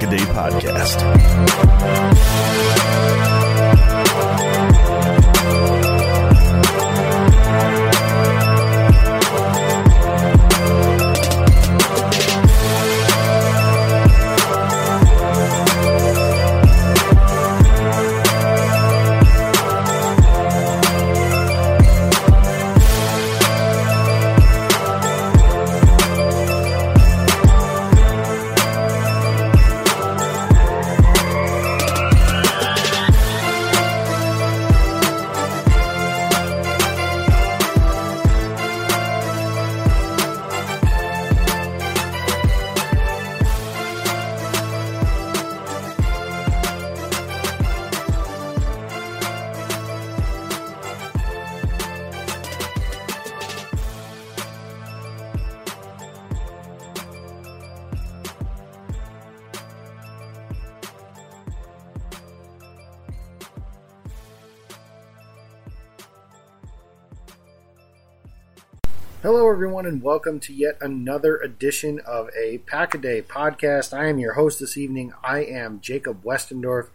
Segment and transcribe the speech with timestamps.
[0.00, 0.70] This is the Pack a Day
[3.20, 3.39] Podcast.
[69.22, 73.92] Hello, everyone, and welcome to yet another edition of a Pack a Day podcast.
[73.92, 75.12] I am your host this evening.
[75.22, 76.88] I am Jacob Westendorf,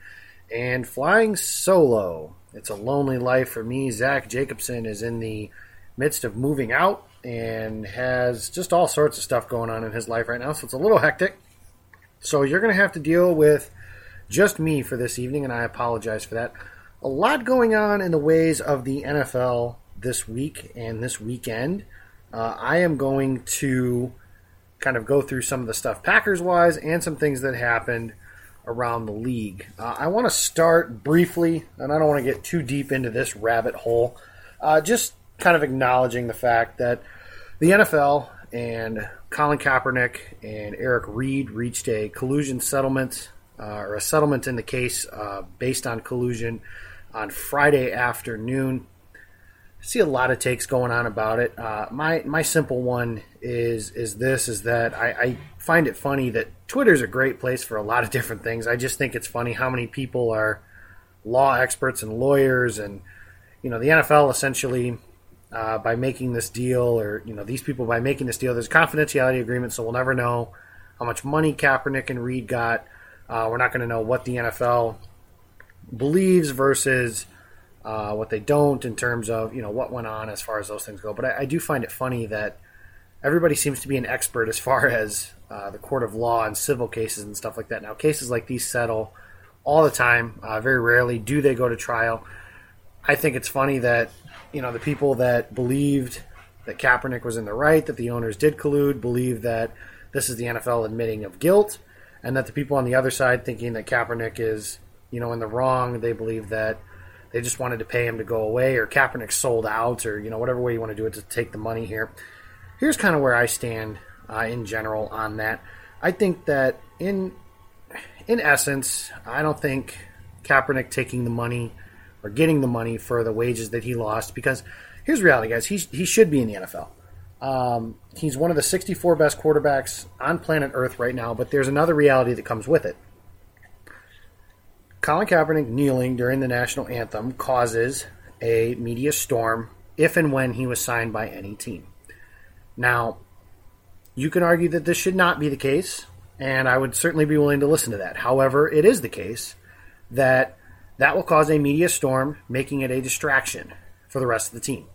[0.51, 2.33] and flying solo.
[2.51, 3.91] It's a lonely life for me.
[3.91, 5.51] Zach Jacobson is in the
[5.97, 10.09] midst of moving out and has just all sorts of stuff going on in his
[10.09, 11.37] life right now, so it's a little hectic.
[12.21, 13.69] So you're going to have to deal with
[14.29, 16.53] just me for this evening, and I apologize for that.
[17.03, 21.85] A lot going on in the ways of the NFL this week and this weekend.
[22.35, 24.11] Uh, I am going to
[24.79, 28.11] kind of go through some of the stuff Packers wise and some things that happened
[28.67, 29.67] around the league.
[29.79, 33.09] Uh, I want to start briefly, and I don't want to get too deep into
[33.09, 34.17] this rabbit hole,
[34.59, 37.01] uh, just kind of acknowledging the fact that
[37.59, 44.01] the NFL and Colin Kaepernick and Eric Reid reached a collusion settlement, uh, or a
[44.01, 46.59] settlement in the case uh, based on collusion
[47.13, 48.87] on Friday afternoon
[49.85, 51.57] see a lot of takes going on about it.
[51.57, 56.31] Uh, my my simple one is is this is that I, I find it funny
[56.31, 58.65] that Twitter's a great place for a lot of different things.
[58.65, 60.61] I just think it's funny how many people are
[61.23, 63.01] law experts and lawyers, and
[63.61, 64.97] you know the NFL essentially
[65.51, 68.53] uh, by making this deal, or you know these people by making this deal.
[68.53, 70.49] There's a confidentiality agreement, so we'll never know
[70.97, 72.85] how much money Kaepernick and Reid got.
[73.29, 74.97] Uh, we're not going to know what the NFL
[75.95, 77.27] believes versus
[77.85, 80.67] uh, what they don't in terms of you know what went on as far as
[80.67, 81.13] those things go.
[81.13, 82.57] But I, I, do find it funny that
[83.23, 86.57] everybody seems to be an expert as far as uh, the court of law and
[86.57, 87.83] civil cases and stuff like that.
[87.83, 89.13] Now, cases like these settle
[89.63, 90.39] all the time.
[90.41, 92.25] Uh, very rarely do they go to trial.
[93.07, 94.09] I think it's funny that
[94.51, 96.23] you know the people that believed
[96.65, 99.71] that Kaepernick was in the right, that the owners did collude, believe that
[100.11, 101.77] this is the NFL admitting of guilt,
[102.23, 104.79] and that the people on the other side thinking that Kaepernick is
[105.11, 105.99] you know in the wrong.
[105.99, 106.79] They believe that
[107.35, 110.29] they just wanted to pay him to go away, or Kaepernick sold out, or you
[110.29, 112.09] know whatever way you want to do it to take the money here.
[112.79, 113.97] Here's kind of where I stand
[114.29, 115.61] uh, in general on that.
[116.01, 117.33] I think that in
[118.25, 119.97] in essence, I don't think
[120.43, 121.73] Kaepernick taking the money
[122.23, 124.63] or getting the money for the wages that he lost because
[125.03, 125.65] here's the reality, guys.
[125.65, 126.87] He, he should be in the NFL.
[127.41, 131.67] Um, he's one of the 64 best quarterbacks on planet Earth right now, but there's
[131.67, 132.95] another reality that comes with it.
[135.05, 138.07] Colin Kaepernick kneeling during the national anthem causes
[138.41, 141.85] a media storm if and when he was signed by any team.
[142.75, 143.17] Now,
[144.15, 146.07] you can argue that this should not be the case,
[146.39, 148.17] and I would certainly be willing to listen to that.
[148.17, 149.53] However, it is the case
[150.09, 150.57] that
[150.97, 153.75] that will cause a media storm, making it a distraction
[154.07, 154.87] for the rest of the team.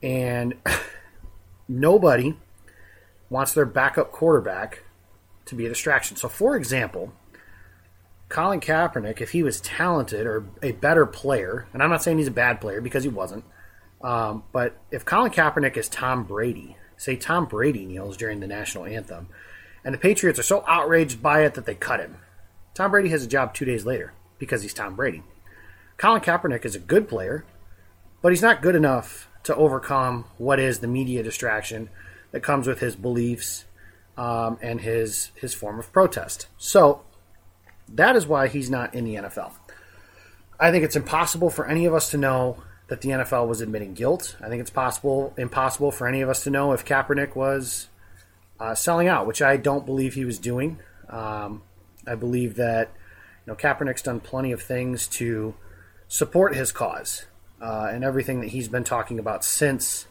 [0.00, 0.54] And
[1.68, 2.36] nobody
[3.30, 4.84] wants their backup quarterback
[5.46, 6.16] to be a distraction.
[6.16, 7.12] So, for example,
[8.34, 12.26] Colin Kaepernick, if he was talented or a better player, and I'm not saying he's
[12.26, 13.44] a bad player because he wasn't,
[14.02, 18.86] um, but if Colin Kaepernick is Tom Brady, say Tom Brady kneels during the national
[18.86, 19.28] anthem,
[19.84, 22.16] and the Patriots are so outraged by it that they cut him.
[22.74, 25.22] Tom Brady has a job two days later because he's Tom Brady.
[25.96, 27.44] Colin Kaepernick is a good player,
[28.20, 31.88] but he's not good enough to overcome what is the media distraction
[32.32, 33.64] that comes with his beliefs
[34.16, 36.48] um, and his his form of protest.
[36.58, 37.04] So
[37.88, 39.52] that is why he's not in the NFL.
[40.58, 43.94] I think it's impossible for any of us to know that the NFL was admitting
[43.94, 44.36] guilt.
[44.40, 47.88] I think it's possible impossible for any of us to know if Kaepernick was
[48.60, 50.78] uh, selling out, which I don't believe he was doing.
[51.08, 51.62] Um,
[52.06, 52.92] I believe that
[53.46, 55.54] you know Kaepernick's done plenty of things to
[56.08, 57.26] support his cause
[57.60, 60.06] uh, and everything that he's been talking about since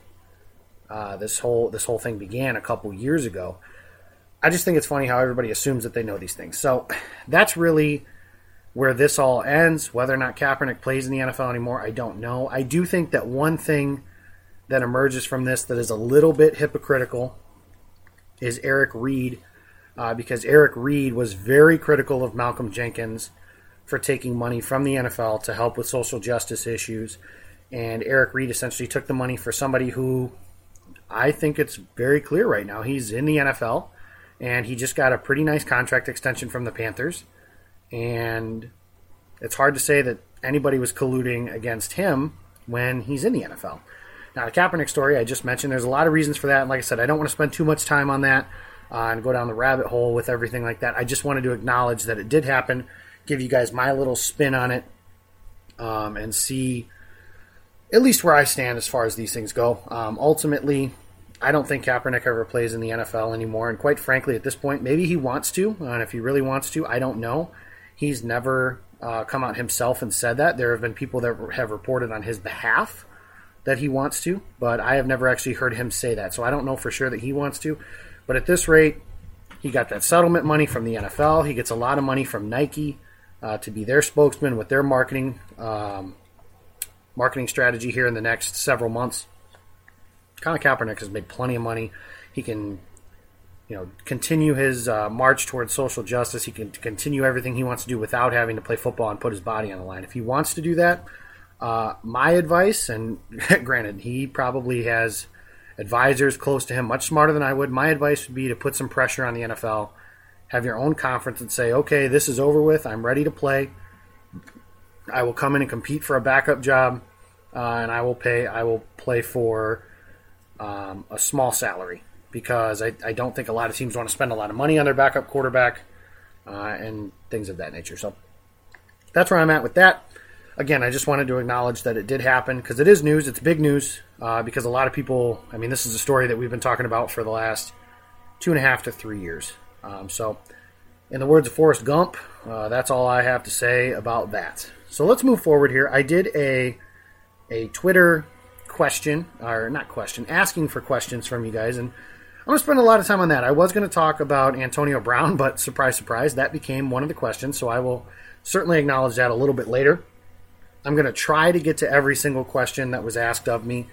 [0.90, 3.58] uh, this whole this whole thing began a couple years ago.
[4.44, 6.60] I just think it's funny how everybody assumes that they know these things.
[6.60, 6.88] So
[7.30, 8.06] that's really
[8.74, 9.94] where this all ends.
[9.94, 12.50] Whether or not Kaepernick plays in the NFL anymore, I don't know.
[12.50, 14.04] I do think that one thing
[14.68, 17.38] that emerges from this that is a little bit hypocritical
[18.42, 19.40] is Eric Reid,
[19.98, 23.32] uh, because Eric Reid was very critical of Malcolm Jenkins
[23.86, 27.18] for taking money from the NFL to help with social justice issues.
[27.72, 30.34] And Eric Reid essentially took the money for somebody who
[31.10, 32.82] I think it's very clear right now.
[32.82, 33.90] He's in the NFL
[34.44, 37.24] and he just got a pretty nice contract extension from the Panthers.
[37.94, 38.72] And
[39.40, 42.38] it's hard to say that anybody was colluding against him
[42.68, 43.80] when he's in the NFL.
[44.36, 46.60] Now, the Kaepernick story I just mentioned, there's a lot of reasons for that.
[46.62, 48.50] And like I said, I don't want to spend too much time on that
[48.92, 50.98] uh, and go down the rabbit hole with everything like that.
[50.98, 52.86] I just wanted to acknowledge that it did happen,
[53.26, 54.84] give you guys my little spin on it,
[55.80, 56.90] um, and see
[57.94, 59.80] at least where I stand as far as these things go.
[59.88, 60.92] Um, ultimately,
[61.44, 63.70] I don't think Kaepernick ever plays in the NFL anymore.
[63.70, 65.76] And quite frankly, at this point, maybe he wants to.
[65.80, 67.52] And if he really wants to, I don't know.
[67.96, 70.58] He's never uh, come out himself and said that.
[70.58, 73.06] There have been people that have reported on his behalf
[73.66, 76.34] that he wants to, but I have never actually heard him say that.
[76.34, 77.78] So I don't know for sure that he wants to.
[78.26, 78.98] But at this rate,
[79.62, 81.48] he got that settlement money from the NFL.
[81.48, 82.98] He gets a lot of money from Nike
[83.42, 86.16] uh, to be their spokesman with their marketing um,
[87.16, 89.28] marketing strategy here in the next several months.
[90.44, 91.92] Colin Kaepernick has made plenty of money.
[92.34, 92.80] He can,
[93.70, 96.44] you know, continue his uh, march towards social justice.
[96.44, 99.32] He can continue everything he wants to do without having to play football and put
[99.32, 100.04] his body on the line.
[100.04, 101.06] If he wants to do that,
[101.62, 103.20] uh, my advice, and
[103.64, 105.28] granted, he probably has
[105.78, 107.72] advisors close to him, much smarter than I would.
[107.72, 109.92] My advice would be to put some pressure on the NFL,
[110.50, 112.86] have your own conference, and say, okay, this is over with.
[112.86, 113.70] I'm ready to play.
[115.12, 117.02] I will come in and compete for a backup job,
[117.56, 118.46] uh, and I will pay.
[118.46, 119.86] I will play for
[120.60, 124.14] um, a small salary because I, I, don't think a lot of teams want to
[124.14, 125.82] spend a lot of money on their backup quarterback
[126.48, 127.98] uh, and things of that nature.
[127.98, 128.16] So
[129.14, 130.06] that's where I'm at with that
[130.58, 133.28] again, I just wanted to acknowledge that it did happen because it is news.
[133.28, 136.28] It's big news uh, because a lot of people, I mean, this is a story
[136.28, 137.74] that we've been talking about for the last
[138.40, 139.54] two and a half to three years.
[139.84, 140.38] Um, so,
[141.12, 142.18] in the words of Forrest Gump,
[142.48, 144.70] uh, that's all I have to say about that.
[144.90, 145.90] So let's move forward here.
[145.92, 146.78] I did a
[147.52, 148.26] a Twitter
[148.74, 151.92] question, or not question, asking for questions from you guys, and
[152.44, 153.46] I'm going to spend a lot of time on that.
[153.46, 157.08] I was going to talk about Antonio Brown, but surprise, surprise, that became one of
[157.08, 157.58] the questions.
[157.58, 158.06] So I will
[158.44, 160.04] certainly acknowledge that a little bit later.
[160.84, 163.88] I'm going to try to get to every single question that was asked of me.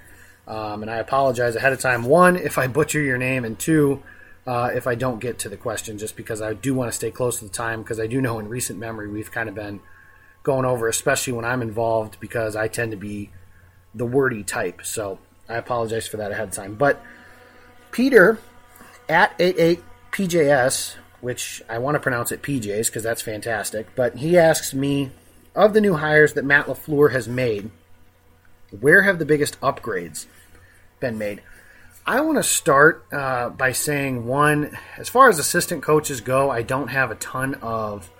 [0.48, 2.02] Um, and I apologize ahead of time.
[2.02, 4.02] One, if I butcher your name, and two,
[4.48, 7.12] uh, if I don't get to the question, just because I do want to stay
[7.12, 9.78] close to the time, because I do know in recent memory we've kind of been
[10.42, 13.30] going over, especially when I'm involved, because I tend to be
[13.94, 14.80] the wordy type.
[14.84, 15.18] So
[15.48, 16.74] I apologize for that ahead of time.
[16.74, 17.02] But
[17.90, 18.38] Peter
[19.08, 24.72] at 88PJS, which I want to pronounce it PJs because that's fantastic, but he asks
[24.72, 25.10] me
[25.54, 27.70] of the new hires that Matt LaFleur has made,
[28.78, 30.26] where have the biggest upgrades
[31.00, 31.42] been made?
[32.06, 36.62] I want to start uh, by saying one, as far as assistant coaches go, I
[36.62, 38.10] don't have a ton of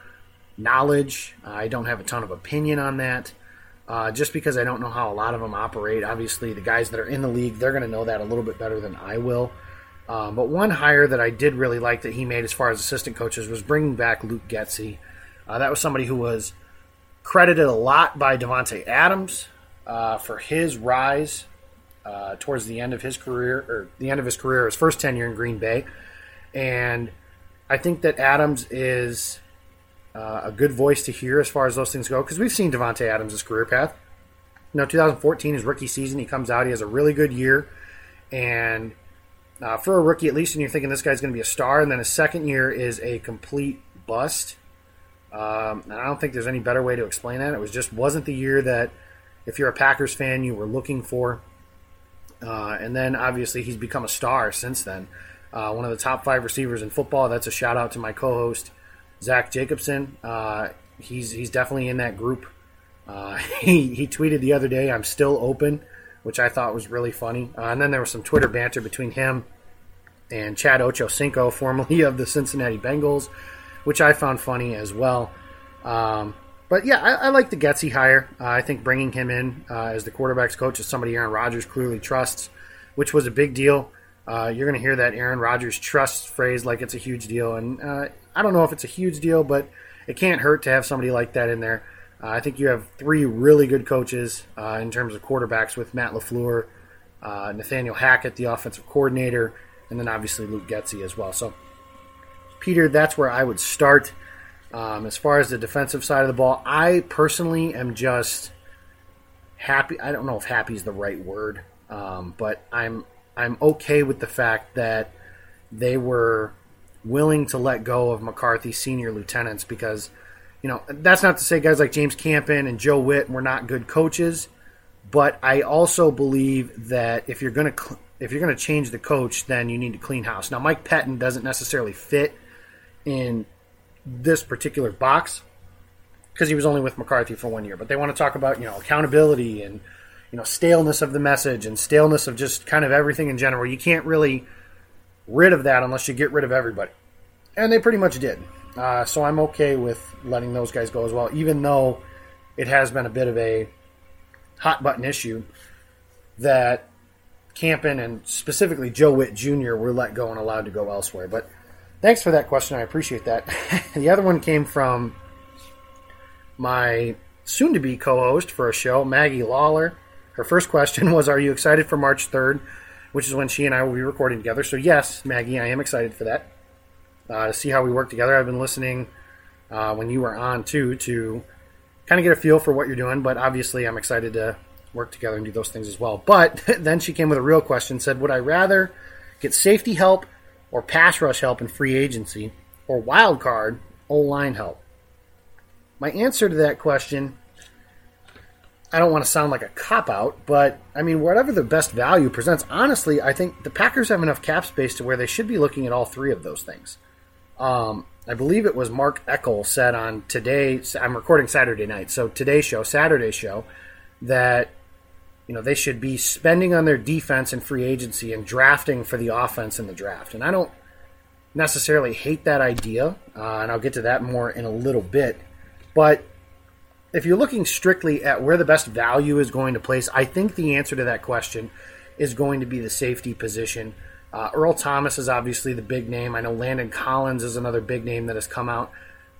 [0.56, 1.34] knowledge.
[1.44, 3.32] I don't have a ton of opinion on that.
[3.90, 6.04] Uh, just because I don't know how a lot of them operate.
[6.04, 8.44] Obviously, the guys that are in the league, they're going to know that a little
[8.44, 9.50] bit better than I will.
[10.08, 12.78] Um, but one hire that I did really like that he made as far as
[12.78, 14.98] assistant coaches was bringing back Luke Getsy.
[15.48, 16.52] Uh, that was somebody who was
[17.24, 19.48] credited a lot by Davante Adams
[19.88, 21.46] uh, for his rise
[22.04, 25.00] uh, towards the end of his career, or the end of his career, his first
[25.00, 25.84] tenure in Green Bay.
[26.54, 27.10] And
[27.68, 29.40] I think that Adams is
[30.14, 32.72] uh, a good voice to hear as far as those things go because we've seen
[32.72, 33.94] Davante Adams' career path.
[34.74, 37.68] You know, 2014, his rookie season, he comes out, he has a really good year,
[38.30, 38.92] and
[39.60, 41.44] uh, for a rookie at least, and you're thinking this guy's going to be a
[41.44, 44.56] star, and then his second year is a complete bust.
[45.32, 47.54] Um, and I don't think there's any better way to explain that.
[47.54, 48.90] It was just wasn't the year that,
[49.46, 51.40] if you're a Packers fan, you were looking for.
[52.42, 55.08] Uh, and then obviously he's become a star since then.
[55.52, 57.28] Uh, one of the top five receivers in football.
[57.28, 58.70] That's a shout out to my co-host
[59.22, 60.16] Zach Jacobson.
[60.22, 62.46] Uh, he's he's definitely in that group.
[63.06, 65.82] Uh, he he tweeted the other day, "I'm still open,"
[66.22, 67.50] which I thought was really funny.
[67.56, 69.44] Uh, and then there was some Twitter banter between him
[70.30, 73.28] and Chad Ochocinco, formerly of the Cincinnati Bengals,
[73.84, 75.30] which I found funny as well.
[75.84, 76.34] Um,
[76.68, 78.28] but yeah, I, I, like the Getsy hire.
[78.40, 81.64] Uh, I think bringing him in uh, as the quarterbacks coach is somebody Aaron Rodgers
[81.64, 82.48] clearly trusts,
[82.94, 83.90] which was a big deal.
[84.30, 87.56] Uh, you're going to hear that Aaron Rodgers trust phrase like it's a huge deal,
[87.56, 89.68] and uh, I don't know if it's a huge deal, but
[90.06, 91.82] it can't hurt to have somebody like that in there.
[92.22, 95.94] Uh, I think you have three really good coaches uh, in terms of quarterbacks with
[95.94, 96.66] Matt LaFleur,
[97.56, 99.52] Nathaniel Hackett, the offensive coordinator,
[99.90, 101.32] and then obviously Luke Getsy as well.
[101.32, 101.52] So,
[102.60, 104.12] Peter, that's where I would start.
[104.72, 108.52] Um, as far as the defensive side of the ball, I personally am just
[109.56, 109.98] happy.
[109.98, 113.04] I don't know if happy is the right word, um, but I'm
[113.36, 115.12] I'm okay with the fact that
[115.72, 116.52] they were
[117.04, 120.10] willing to let go of McCarthy's senior lieutenants because,
[120.62, 123.66] you know, that's not to say guys like James Campen and Joe Whitt were not
[123.66, 124.48] good coaches,
[125.10, 128.98] but I also believe that if you're going to if you're going to change the
[128.98, 130.50] coach, then you need to clean house.
[130.50, 132.36] Now, Mike Pettine doesn't necessarily fit
[133.06, 133.46] in
[134.04, 135.42] this particular box
[136.32, 137.76] because he was only with McCarthy for one year.
[137.76, 139.80] But they want to talk about you know accountability and
[140.32, 143.66] you know staleness of the message and staleness of just kind of everything in general.
[143.66, 144.44] You can't really
[145.26, 146.90] rid of that unless you get rid of everybody,
[147.56, 148.38] and they pretty much did.
[148.76, 152.02] Uh, so I'm okay with letting those guys go as well, even though
[152.56, 153.68] it has been a bit of a
[154.58, 155.42] hot button issue
[156.38, 156.88] that
[157.54, 159.74] Campen and specifically Joe Whitt Jr.
[159.74, 161.26] were let go and allowed to go elsewhere.
[161.26, 161.50] But
[162.00, 162.78] Thanks for that question.
[162.78, 163.46] I appreciate that.
[163.94, 165.14] the other one came from
[166.56, 169.96] my soon to be co host for a show, Maggie Lawler.
[170.32, 172.60] Her first question was Are you excited for March 3rd,
[173.12, 174.62] which is when she and I will be recording together?
[174.62, 176.52] So, yes, Maggie, I am excited for that.
[177.28, 178.36] Uh, to see how we work together.
[178.36, 179.06] I've been listening
[179.70, 181.44] uh, when you were on too to
[182.06, 184.56] kind of get a feel for what you're doing, but obviously I'm excited to
[184.92, 186.22] work together and do those things as well.
[186.24, 188.92] But then she came with a real question said, Would I rather
[189.38, 190.26] get safety help
[190.72, 192.52] or pass rush help in free agency,
[192.88, 194.82] or wild card O line help?
[195.98, 197.36] My answer to that question,
[198.92, 201.92] I don't want to sound like a cop out, but I mean, whatever the best
[201.92, 205.46] value presents, honestly, I think the Packers have enough cap space to where they should
[205.46, 206.98] be looking at all three of those things.
[207.58, 212.28] Um, I believe it was Mark Eckel said on today, I'm recording Saturday night, so
[212.28, 213.64] today's show, Saturday show,
[214.22, 214.70] that
[215.50, 219.16] you know, they should be spending on their defense and free agency and drafting for
[219.16, 220.32] the offense in the draft.
[220.32, 220.70] And I don't
[221.54, 225.40] necessarily hate that idea, uh, and I'll get to that more in a little bit.
[225.92, 226.24] But
[227.12, 230.54] if you're looking strictly at where the best value is going to place, I think
[230.54, 231.70] the answer to that question
[232.18, 233.94] is going to be the safety position.
[234.32, 236.36] Uh, Earl Thomas is obviously the big name.
[236.36, 238.92] I know Landon Collins is another big name that has come out.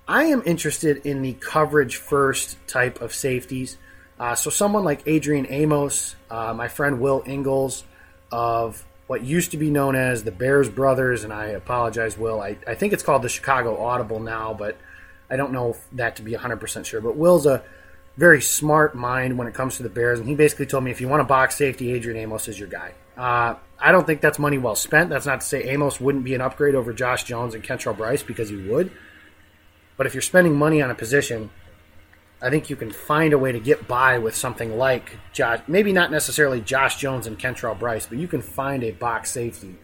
[0.07, 3.77] I am interested in the coverage first type of safeties.
[4.19, 7.85] Uh, so someone like Adrian Amos, uh, my friend Will Ingles
[8.31, 12.41] of what used to be known as the Bears Brothers, and I apologize, Will.
[12.41, 14.77] I, I think it's called the Chicago Audible now, but
[15.31, 17.01] I don't know that to be 100% sure.
[17.01, 17.63] But Will's a
[18.17, 20.99] very smart mind when it comes to the Bears, and he basically told me if
[20.99, 22.93] you want a box safety, Adrian Amos is your guy.
[23.17, 25.09] Uh, I don't think that's money well spent.
[25.09, 28.23] That's not to say Amos wouldn't be an upgrade over Josh Jones and Kentrell Brice
[28.23, 28.91] because he would.
[29.97, 31.49] But if you're spending money on a position,
[32.41, 35.93] I think you can find a way to get by with something like Josh, maybe
[35.93, 39.75] not necessarily Josh Jones and Kentrell Brice, but you can find a box safety.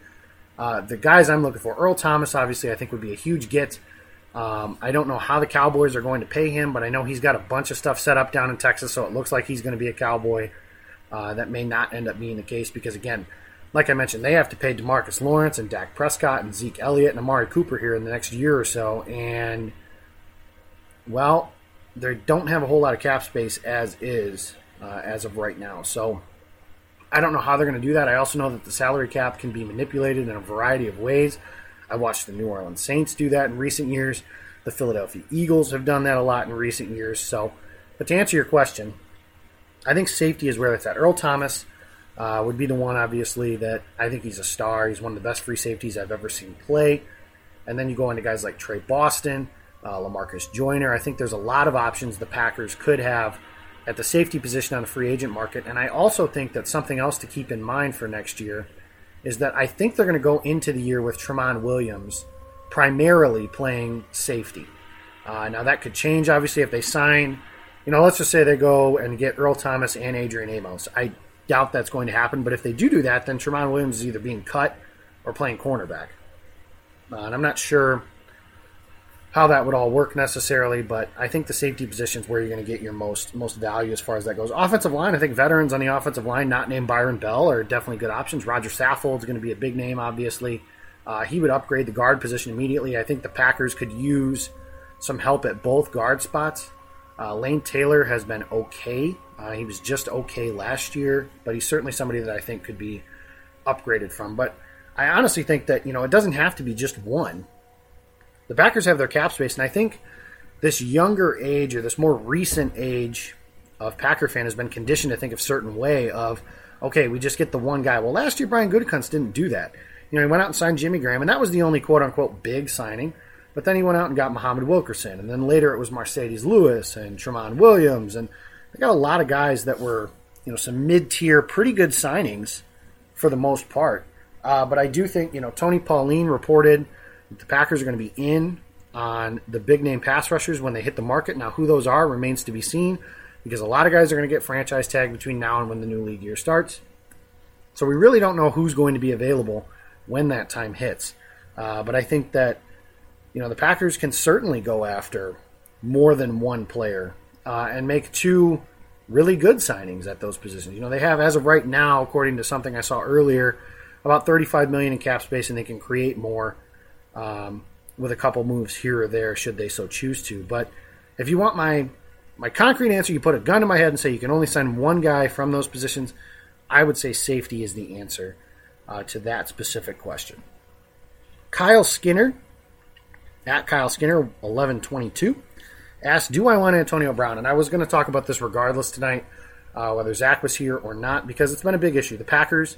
[0.57, 3.49] Uh, the guys I'm looking for, Earl Thomas, obviously, I think would be a huge
[3.49, 3.79] get.
[4.37, 7.03] Um, I don't know how the Cowboys are going to pay him, but I know
[7.03, 9.47] he's got a bunch of stuff set up down in Texas, so it looks like
[9.47, 10.51] he's going to be a Cowboy.
[11.11, 13.25] Uh, that may not end up being the case because, again,
[13.73, 17.11] like I mentioned, they have to pay Demarcus Lawrence and Dak Prescott and Zeke Elliott
[17.11, 19.01] and Amari Cooper here in the next year or so.
[19.03, 19.71] And,
[21.07, 21.51] well,
[21.95, 24.53] they don't have a whole lot of cap space as is
[24.83, 25.81] uh, as of right now.
[25.81, 26.21] So
[27.11, 28.07] I don't know how they're going to do that.
[28.07, 31.39] I also know that the salary cap can be manipulated in a variety of ways.
[31.89, 34.23] I watched the New Orleans Saints do that in recent years.
[34.63, 37.19] The Philadelphia Eagles have done that a lot in recent years.
[37.19, 37.53] So,
[37.97, 38.93] but to answer your question,
[39.85, 40.97] I think safety is where it's at.
[40.97, 41.65] Earl Thomas
[42.17, 44.89] uh, would be the one, obviously, that I think he's a star.
[44.89, 47.03] He's one of the best free safeties I've ever seen play.
[47.65, 49.49] And then you go into guys like Tre Boston,
[49.83, 50.93] uh, Lamarcus Joyner.
[50.93, 53.39] I think there's a lot of options the Packers could have
[53.85, 55.65] at the safety position on the free agent market.
[55.65, 58.67] And I also think that something else to keep in mind for next year
[59.23, 62.25] is that I think they're going to go into the year with Tramon Williams
[62.69, 64.65] primarily playing safety.
[65.25, 67.39] Uh, now, that could change, obviously, if they sign,
[67.85, 70.87] you know, let's just say they go and get Earl Thomas and Adrian Amos.
[70.95, 71.11] I
[71.47, 74.07] doubt that's going to happen, but if they do do that, then Tramon Williams is
[74.07, 74.77] either being cut
[75.25, 76.07] or playing cornerback.
[77.11, 78.03] Uh, and I'm not sure
[79.37, 82.49] how that would all work necessarily, but I think the safety position is where you're
[82.49, 84.49] going to get your most most value as far as that goes.
[84.49, 87.97] Offensive line, I think veterans on the offensive line, not named Byron Bell, are definitely
[87.97, 88.47] good options.
[88.47, 90.63] Roger Saffold is going to be a big name, obviously.
[91.05, 92.97] Uh, he would upgrade the guard position immediately.
[92.97, 94.49] I think the Packers could use
[94.97, 96.71] some help at both guard spots.
[97.19, 99.15] Uh, Lane Taylor has been okay.
[99.37, 102.79] Uh, he was just okay last year, but he's certainly somebody that I think could
[102.79, 103.03] be
[103.67, 104.35] upgraded from.
[104.35, 104.59] But
[104.95, 107.45] I honestly think that you know it doesn't have to be just one
[108.47, 109.99] the Packers have their cap space, and I think
[110.61, 113.35] this younger age or this more recent age
[113.79, 116.41] of Packer fan has been conditioned to think a certain way of,
[116.81, 117.99] okay, we just get the one guy.
[117.99, 119.73] Well, last year Brian Gutekunst didn't do that.
[120.09, 122.01] You know, he went out and signed Jimmy Graham, and that was the only quote
[122.01, 123.13] unquote big signing.
[123.53, 126.45] But then he went out and got Muhammad Wilkerson, and then later it was Marcedes
[126.45, 128.29] Lewis and Tramon Williams, and
[128.71, 130.11] they got a lot of guys that were,
[130.45, 132.61] you know, some mid tier, pretty good signings
[133.15, 134.05] for the most part.
[134.43, 136.85] Uh, but I do think, you know, Tony Pauline reported
[137.31, 138.59] the Packers are going to be in
[138.93, 141.37] on the big name pass rushers when they hit the market.
[141.37, 142.99] Now, who those are remains to be seen
[143.43, 145.81] because a lot of guys are going to get franchise tag between now and when
[145.81, 146.81] the new league year starts.
[147.73, 149.67] So we really don't know who's going to be available
[150.07, 151.13] when that time hits.
[151.55, 152.59] Uh, but I think that
[153.33, 155.37] you know the Packers can certainly go after
[155.81, 157.13] more than one player
[157.45, 158.61] uh, and make two
[159.07, 160.73] really good signings at those positions.
[160.73, 163.57] You know they have as of right now, according to something I saw earlier,
[164.03, 166.57] about 35 million in cap space, and they can create more
[167.17, 167.63] um,
[167.97, 170.43] with a couple moves here or there, should they so choose to.
[170.43, 170.69] But
[171.17, 171.89] if you want my
[172.37, 174.45] my concrete answer, you put a gun to my head and say you can only
[174.45, 176.13] send one guy from those positions.
[176.69, 178.35] I would say safety is the answer
[178.87, 180.43] uh, to that specific question.
[181.49, 182.35] Kyle Skinner
[183.47, 185.41] at Kyle Skinner eleven twenty two
[186.03, 188.91] asked, "Do I want Antonio Brown?" And I was going to talk about this regardless
[188.91, 189.25] tonight,
[189.73, 192.17] uh, whether Zach was here or not, because it's been a big issue.
[192.17, 192.77] The Packers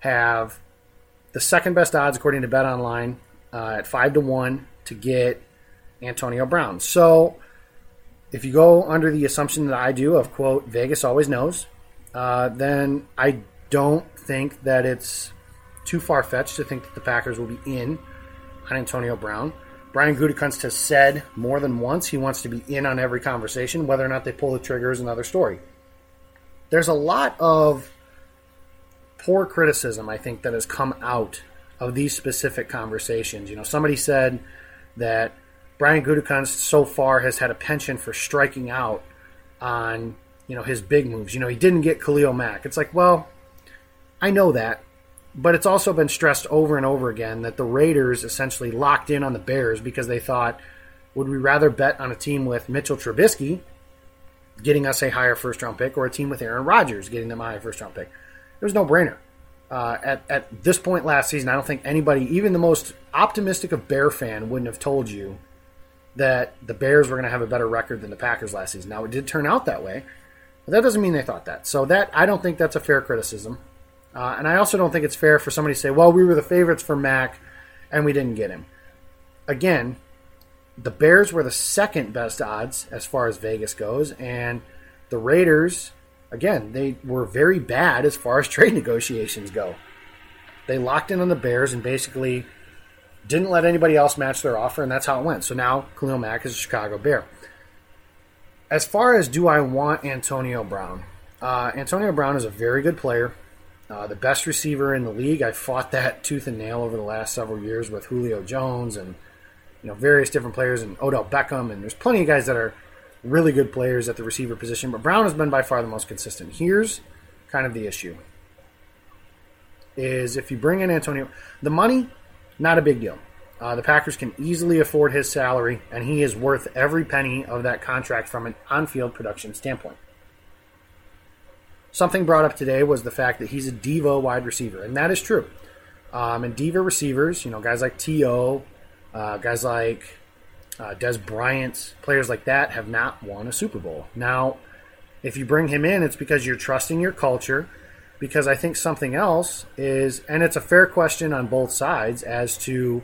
[0.00, 0.58] have
[1.32, 3.18] the second best odds according to Bet Online
[3.52, 5.42] uh, at five to one to get
[6.02, 6.80] Antonio Brown.
[6.80, 7.36] So
[8.32, 11.66] if you go under the assumption that I do of quote Vegas always knows,
[12.14, 15.32] uh, then I don't think that it's
[15.84, 17.98] too far fetched to think that the Packers will be in
[18.70, 19.52] on Antonio Brown.
[19.92, 23.86] Brian Gutekunst has said more than once he wants to be in on every conversation.
[23.86, 25.60] Whether or not they pull the trigger is another story.
[26.70, 27.90] There's a lot of
[29.16, 31.42] poor criticism, I think, that has come out
[31.80, 33.50] of these specific conversations.
[33.50, 34.40] You know, somebody said
[34.96, 35.32] that
[35.78, 39.02] Brian Gutekunst so far has had a penchant for striking out
[39.60, 41.34] on you know his big moves.
[41.34, 42.66] You know, he didn't get Khalil Mack.
[42.66, 43.28] It's like, well,
[44.20, 44.82] I know that,
[45.34, 49.22] but it's also been stressed over and over again that the Raiders essentially locked in
[49.22, 50.60] on the Bears because they thought,
[51.14, 53.60] would we rather bet on a team with Mitchell Trubisky
[54.60, 57.40] getting us a higher first round pick or a team with Aaron Rodgers getting them
[57.40, 58.08] a higher first round pick?
[58.60, 59.18] It was no brainer.
[59.70, 63.70] Uh, at, at this point last season, I don't think anybody, even the most optimistic
[63.72, 65.38] of Bear fan, wouldn't have told you
[66.16, 68.88] that the Bears were going to have a better record than the Packers last season.
[68.90, 70.04] Now, it did turn out that way,
[70.64, 71.66] but that doesn't mean they thought that.
[71.66, 73.58] So that I don't think that's a fair criticism,
[74.14, 76.34] uh, and I also don't think it's fair for somebody to say, "Well, we were
[76.34, 77.38] the favorites for Mack,
[77.92, 78.66] and we didn't get him."
[79.46, 79.96] Again,
[80.76, 84.62] the Bears were the second best odds as far as Vegas goes, and
[85.10, 85.92] the Raiders,
[86.30, 89.74] again, they were very bad as far as trade negotiations go.
[90.66, 92.44] They locked in on the Bears and basically
[93.26, 95.44] didn't let anybody else match their offer, and that's how it went.
[95.44, 97.24] So now Khalil Mack is a Chicago Bear.
[98.70, 101.04] As far as do I want Antonio Brown?
[101.40, 103.32] Uh, Antonio Brown is a very good player,
[103.88, 105.40] uh, the best receiver in the league.
[105.40, 109.14] I fought that tooth and nail over the last several years with Julio Jones and
[109.82, 112.74] you know various different players and Odell Beckham, and there's plenty of guys that are
[113.24, 114.90] really good players at the receiver position.
[114.90, 116.54] But Brown has been by far the most consistent.
[116.54, 117.00] Here's
[117.50, 118.16] kind of the issue:
[119.96, 121.28] is if you bring in Antonio,
[121.62, 122.08] the money,
[122.58, 123.18] not a big deal.
[123.60, 127.64] Uh, the Packers can easily afford his salary, and he is worth every penny of
[127.64, 129.96] that contract from an on-field production standpoint.
[131.90, 135.10] Something brought up today was the fact that he's a diva wide receiver, and that
[135.10, 135.50] is true.
[136.12, 138.62] Um, and diva receivers, you know, guys like T.O.,
[139.12, 140.17] uh, guys like
[140.78, 144.06] uh, Bryant, players like that have not won a Super Bowl.
[144.14, 144.58] Now,
[145.22, 147.68] if you bring him in, it's because you're trusting your culture.
[148.20, 152.58] Because I think something else is, and it's a fair question on both sides as
[152.58, 153.02] to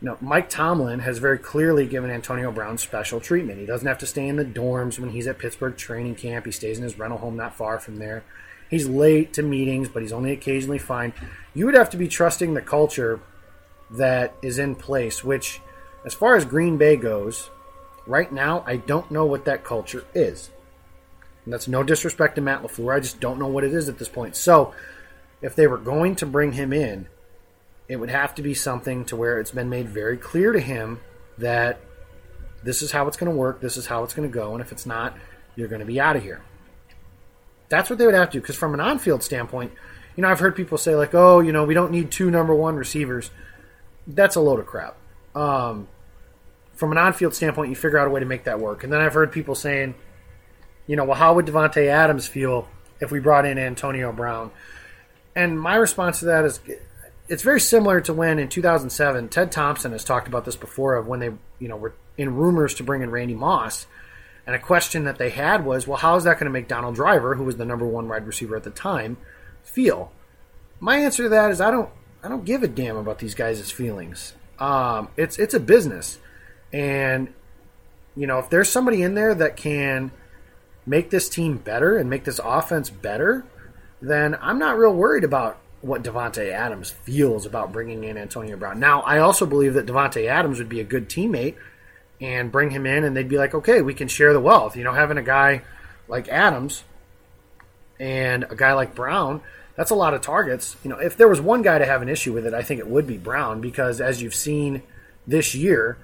[0.00, 3.58] you know, Mike Tomlin has very clearly given Antonio Brown special treatment.
[3.58, 6.46] He doesn't have to stay in the dorms when he's at Pittsburgh training camp.
[6.46, 8.22] He stays in his rental home not far from there.
[8.70, 11.12] He's late to meetings, but he's only occasionally fine.
[11.52, 13.18] You would have to be trusting the culture
[13.90, 15.60] that is in place, which,
[16.08, 17.50] as far as Green Bay goes,
[18.06, 20.48] right now, I don't know what that culture is.
[21.44, 22.96] And that's no disrespect to Matt LaFleur.
[22.96, 24.34] I just don't know what it is at this point.
[24.34, 24.72] So,
[25.42, 27.08] if they were going to bring him in,
[27.88, 31.00] it would have to be something to where it's been made very clear to him
[31.36, 31.78] that
[32.64, 34.62] this is how it's going to work, this is how it's going to go, and
[34.62, 35.14] if it's not,
[35.56, 36.40] you're going to be out of here.
[37.68, 38.40] That's what they would have to do.
[38.40, 39.72] Because from an on-field standpoint,
[40.16, 42.54] you know, I've heard people say like, "Oh, you know, we don't need two number
[42.54, 43.30] one receivers."
[44.06, 44.96] That's a load of crap.
[45.34, 45.86] Um,
[46.78, 48.84] from an on-field standpoint, you figure out a way to make that work.
[48.84, 49.96] And then I've heard people saying,
[50.86, 52.68] you know, well, how would Davante Adams feel
[53.00, 54.52] if we brought in Antonio Brown?
[55.34, 56.60] And my response to that is,
[57.28, 61.08] it's very similar to when in 2007 Ted Thompson has talked about this before of
[61.08, 63.86] when they you know were in rumors to bring in Randy Moss,
[64.46, 66.94] and a question that they had was, well, how is that going to make Donald
[66.94, 69.18] Driver, who was the number one wide receiver at the time,
[69.62, 70.10] feel?
[70.80, 71.90] My answer to that is I don't
[72.22, 74.34] I don't give a damn about these guys' feelings.
[74.60, 76.18] Um, it's it's a business,
[76.72, 77.32] and
[78.16, 80.10] you know if there's somebody in there that can
[80.86, 83.44] make this team better and make this offense better,
[84.00, 88.80] then I'm not real worried about what Davante Adams feels about bringing in Antonio Brown.
[88.80, 91.54] Now, I also believe that Davante Adams would be a good teammate
[92.20, 94.76] and bring him in, and they'd be like, okay, we can share the wealth.
[94.76, 95.62] You know, having a guy
[96.08, 96.82] like Adams
[98.00, 99.40] and a guy like Brown,
[99.76, 100.76] that's a lot of targets.
[100.82, 102.80] You know, if there was one guy to have an issue with it, I think
[102.80, 104.82] it would be Brown because as you've seen
[105.26, 105.98] this year,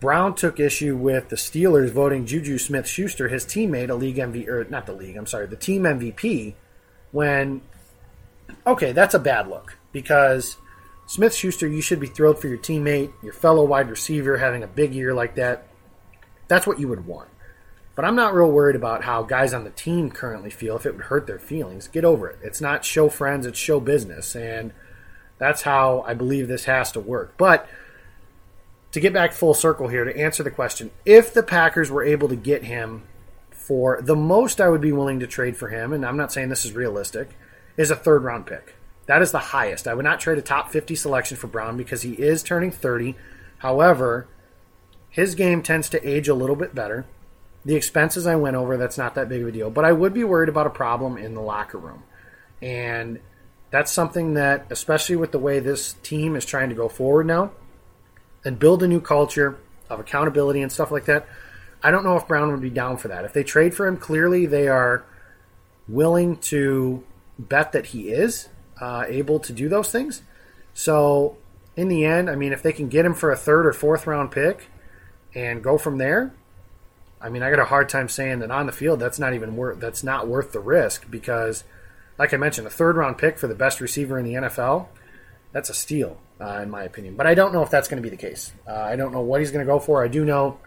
[0.00, 4.48] Brown took issue with the Steelers voting Juju Smith Schuster, his teammate, a league MVP,
[4.48, 6.54] or not the league, I'm sorry, the team MVP,
[7.12, 7.62] when
[8.66, 10.56] okay, that's a bad look because
[11.06, 14.66] Smith Schuster, you should be thrilled for your teammate, your fellow wide receiver having a
[14.66, 15.66] big year like that.
[16.48, 17.28] That's what you would want.
[17.94, 20.96] But I'm not real worried about how guys on the team currently feel if it
[20.96, 21.88] would hurt their feelings.
[21.88, 22.38] Get over it.
[22.42, 24.34] It's not show friends, it's show business.
[24.34, 24.72] And
[25.38, 27.34] that's how I believe this has to work.
[27.36, 27.68] But
[28.94, 32.28] to get back full circle here, to answer the question, if the Packers were able
[32.28, 33.02] to get him
[33.50, 36.48] for the most I would be willing to trade for him, and I'm not saying
[36.48, 37.30] this is realistic,
[37.76, 38.76] is a third round pick.
[39.06, 39.88] That is the highest.
[39.88, 43.16] I would not trade a top 50 selection for Brown because he is turning 30.
[43.58, 44.28] However,
[45.10, 47.04] his game tends to age a little bit better.
[47.64, 49.70] The expenses I went over, that's not that big of a deal.
[49.70, 52.04] But I would be worried about a problem in the locker room.
[52.62, 53.18] And
[53.72, 57.50] that's something that, especially with the way this team is trying to go forward now
[58.44, 61.26] and build a new culture of accountability and stuff like that,
[61.82, 63.24] I don't know if Brown would be down for that.
[63.24, 65.04] If they trade for him, clearly they are
[65.88, 67.04] willing to
[67.38, 68.48] bet that he is
[68.80, 70.22] uh, able to do those things.
[70.72, 71.36] So
[71.76, 74.06] in the end, I mean, if they can get him for a third or fourth
[74.06, 74.68] round pick
[75.34, 76.32] and go from there,
[77.20, 79.56] I mean, I got a hard time saying that on the field that's not even
[79.56, 81.64] worth that's not worth the risk because,
[82.18, 84.88] like I mentioned, a third round pick for the best receiver in the NFL,
[85.52, 87.16] that's a steal uh, in my opinion.
[87.16, 88.52] But I don't know if that's going to be the case.
[88.66, 90.02] Uh, I don't know what he's going to go for.
[90.02, 90.58] I do know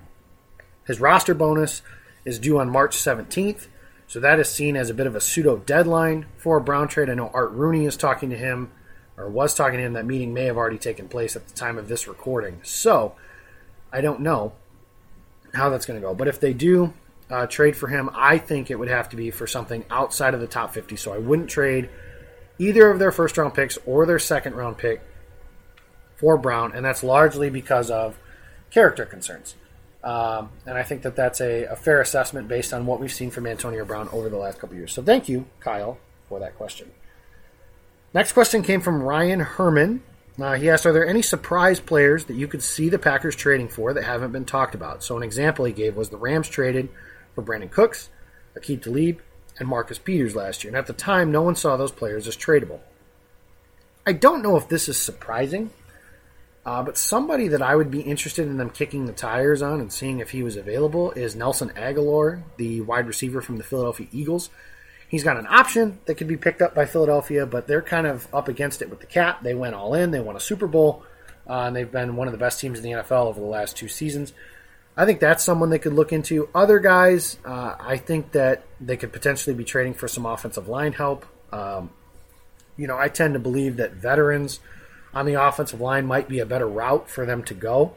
[0.86, 1.82] his roster bonus
[2.26, 3.68] is due on March 17th.
[4.08, 7.10] So that is seen as a bit of a pseudo deadline for a Brown trade.
[7.10, 8.72] I know Art Rooney is talking to him,
[9.18, 9.94] or was talking to him.
[9.94, 12.62] That meeting may have already taken place at the time of this recording.
[12.64, 13.16] So
[13.92, 14.54] I don't know
[15.54, 16.16] how that's going to go.
[16.16, 16.94] But if they do
[17.30, 20.40] uh, trade for him, I think it would have to be for something outside of
[20.40, 20.96] the top 50.
[20.96, 21.90] So I wouldn't trade
[22.60, 25.02] either of their first round picks or their second round pick
[26.18, 28.18] for Brown, and that's largely because of
[28.70, 29.56] character concerns.
[30.04, 33.32] Um, and I think that that's a, a, fair assessment based on what we've seen
[33.32, 34.94] from Antonio Brown over the last couple years.
[34.94, 35.98] So thank you, Kyle,
[36.30, 36.92] for that question.
[38.14, 40.04] Next question came from Ryan Herman.
[40.40, 43.68] Uh, he asked, "Are there any surprise players that you could see the Packers trading
[43.68, 46.90] for that haven't been talked about?" So an example he gave was the Rams traded
[47.34, 48.10] for Brandin Cooks,
[48.56, 49.20] Aqib Talib,
[49.60, 52.38] and Marcus Peters last year, and at the time, no one saw those players as
[52.38, 52.80] tradable.
[54.06, 55.72] I don't know if this is surprising,
[56.68, 59.92] uh, but somebody that I would be interested in them kicking the tires on and
[59.92, 64.50] seeing if he was available is Nelson Agholor, the wide receiver from the Philadelphia Eagles.
[65.08, 68.28] He's got an option that could be picked up by Philadelphia, but they're kind of
[68.36, 69.44] up against it with the cap.
[69.44, 70.12] They went all in.
[70.12, 71.04] They won a Super Bowl,
[71.50, 73.78] uh, and they've been one of the best teams in the NFL over the last
[73.78, 74.34] two seasons.
[74.98, 76.50] I think that's someone they could look into.
[76.54, 80.92] Other guys, uh, I think that they could potentially be trading for some offensive line
[80.92, 81.26] help.
[81.50, 81.92] Um,
[82.76, 84.60] you know, I tend to believe that veterans
[85.18, 87.96] on the offensive line might be a better route for them to go,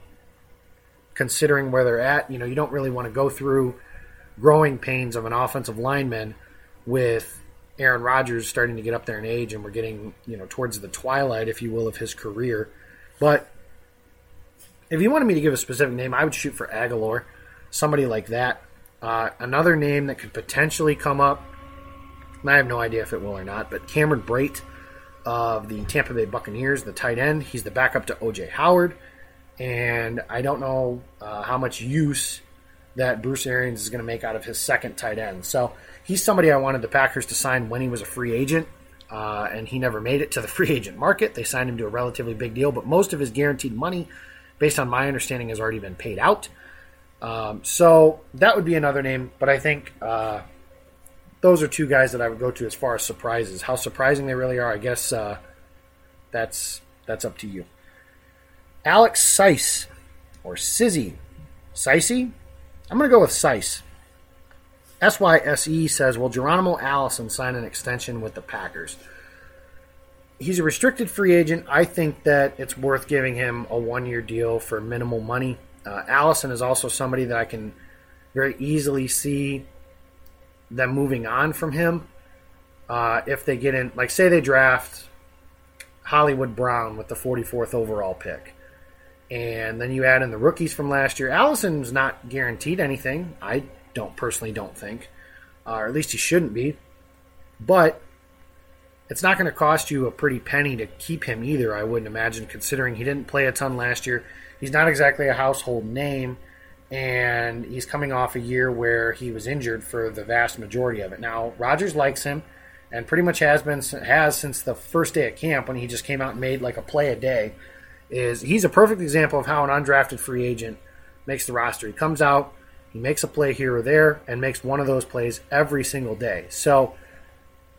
[1.12, 2.30] considering where they're at.
[2.30, 3.78] You know, you don't really want to go through
[4.40, 6.34] growing pains of an offensive lineman
[6.86, 7.38] with
[7.78, 10.80] Aaron Rodgers starting to get up there in age, and we're getting you know towards
[10.80, 12.70] the twilight, if you will, of his career.
[13.18, 13.50] But
[14.88, 17.24] if you wanted me to give a specific name, I would shoot for Agholor,
[17.70, 18.62] somebody like that.
[19.02, 21.42] Uh, another name that could potentially come up,
[22.46, 24.62] I have no idea if it will or not, but Cameron Brate
[25.24, 27.42] of the Tampa Bay Buccaneers, the tight end.
[27.42, 28.96] He's the backup to OJ Howard,
[29.58, 32.40] and I don't know uh, how much use
[32.96, 35.44] that Bruce Arians is going to make out of his second tight end.
[35.44, 35.72] So
[36.04, 38.66] he's somebody I wanted the Packers to sign when he was a free agent,
[39.10, 41.34] uh, and he never made it to the free agent market.
[41.34, 44.08] They signed him to a relatively big deal, but most of his guaranteed money,
[44.58, 46.48] based on my understanding, has already been paid out.
[47.22, 50.40] Um, so that would be another name, but I think uh,
[51.40, 53.62] those are two guys that I would go to as far as surprises.
[53.62, 55.38] How surprising they really are, I guess uh,
[56.30, 57.64] that's that's up to you.
[58.84, 59.86] Alex Sice
[60.44, 61.14] or Sizzy,
[61.74, 62.30] Sicey.
[62.90, 63.82] I'm going to go with Sice.
[65.00, 68.96] SYSE says, Will Geronimo Allison sign an extension with the Packers?
[70.38, 71.66] He's a restricted free agent.
[71.68, 75.58] I think that it's worth giving him a one year deal for minimal money.
[75.86, 77.72] Uh, Allison is also somebody that I can
[78.34, 79.66] very easily see
[80.70, 82.06] them moving on from him
[82.88, 83.92] uh, if they get in.
[83.94, 85.08] Like, say they draft
[86.02, 88.54] Hollywood Brown with the 44th overall pick.
[89.30, 91.28] And then you add in the rookies from last year.
[91.28, 93.36] Allison's not guaranteed anything.
[93.40, 95.08] I don't personally don't think,
[95.66, 96.76] uh, or at least he shouldn't be.
[97.60, 98.02] But
[99.08, 101.76] it's not going to cost you a pretty penny to keep him either.
[101.76, 104.24] I wouldn't imagine, considering he didn't play a ton last year.
[104.60, 106.38] He's not exactly a household name,
[106.90, 111.12] and he's coming off a year where he was injured for the vast majority of
[111.12, 111.20] it.
[111.20, 112.42] Now Rodgers likes him,
[112.90, 116.04] and pretty much has been has since the first day at camp when he just
[116.04, 117.52] came out and made like a play a day.
[118.10, 120.78] Is he's a perfect example of how an undrafted free agent
[121.26, 121.86] makes the roster.
[121.86, 122.52] He comes out,
[122.92, 126.16] he makes a play here or there and makes one of those plays every single
[126.16, 126.46] day.
[126.48, 126.94] So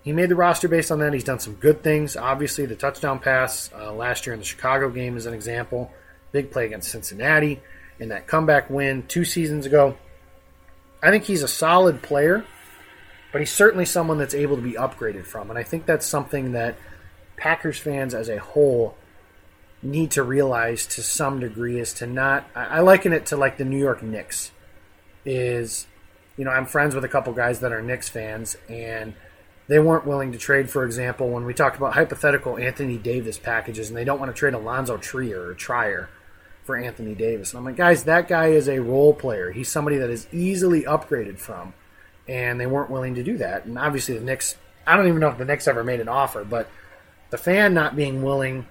[0.04, 1.12] he made the roster based on that.
[1.12, 2.16] He's done some good things.
[2.16, 5.92] Obviously, the touchdown pass uh, last year in the Chicago game is an example.
[6.32, 7.62] Big play against Cincinnati
[8.02, 9.96] in that comeback win two seasons ago.
[11.04, 12.44] I think he's a solid player,
[13.32, 15.52] but he's certainly someone that's able to be upgraded from.
[15.52, 16.76] And I think that's something that
[17.38, 18.98] Packers fans as a whole
[19.84, 22.46] need to realize to some degree is to not.
[22.56, 24.52] I liken it to like the New York Knicks
[25.24, 25.86] is,
[26.38, 29.14] you know, I'm friends with a couple guys that are Knicks fans, and
[29.68, 33.90] they weren't willing to trade, for example, when we talked about hypothetical Anthony Davis packages,
[33.90, 36.10] and they don't want to trade Alonzo Trier or Trier
[36.64, 37.52] for Anthony Davis.
[37.52, 39.52] And I'm like, guys, that guy is a role player.
[39.52, 41.74] He's somebody that is easily upgraded from,
[42.28, 43.66] and they weren't willing to do that.
[43.66, 46.44] And obviously, the Knicks, I don't even know if the Knicks ever made an offer,
[46.44, 46.70] but
[47.30, 48.68] the fan not being willing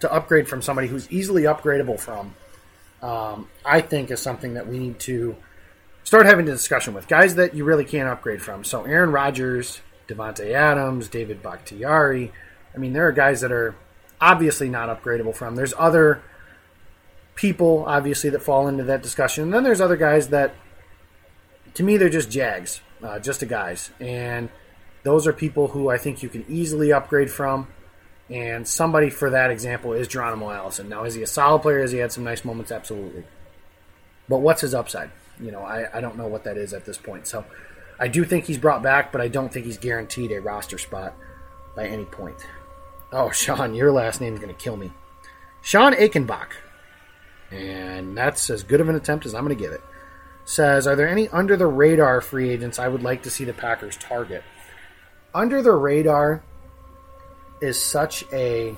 [0.00, 2.34] to upgrade from somebody who's easily upgradable from
[3.02, 5.36] um, I think is something that we need to
[6.04, 8.64] start having a discussion with guys that you really can't upgrade from.
[8.64, 12.32] So Aaron Rodgers, Davante Adams, David Bakhtiari.
[12.74, 13.74] I mean, there are guys that are
[14.20, 15.56] obviously not upgradable from.
[15.56, 16.22] There's other
[17.42, 19.42] people, obviously, that fall into that discussion.
[19.42, 20.54] And then there's other guys that,
[21.74, 23.90] to me, they're just Jags, uh, just a guys.
[23.98, 24.48] And
[25.02, 27.66] those are people who I think you can easily upgrade from.
[28.30, 30.88] And somebody for that example is Geronimo Allison.
[30.88, 31.80] Now, is he a solid player?
[31.80, 32.70] Has he had some nice moments?
[32.70, 33.24] Absolutely.
[34.28, 35.10] But what's his upside?
[35.40, 37.26] You know, I, I don't know what that is at this point.
[37.26, 37.44] So
[37.98, 41.14] I do think he's brought back, but I don't think he's guaranteed a roster spot
[41.74, 42.46] by any point.
[43.10, 44.92] Oh, Sean, your last name is going to kill me.
[45.60, 46.52] Sean Aikenbach.
[47.52, 49.82] And that's as good of an attempt as I'm going to give it.
[50.44, 53.52] Says, Are there any under the radar free agents I would like to see the
[53.52, 54.42] Packers target?
[55.34, 56.42] Under the radar,
[57.62, 58.76] is such a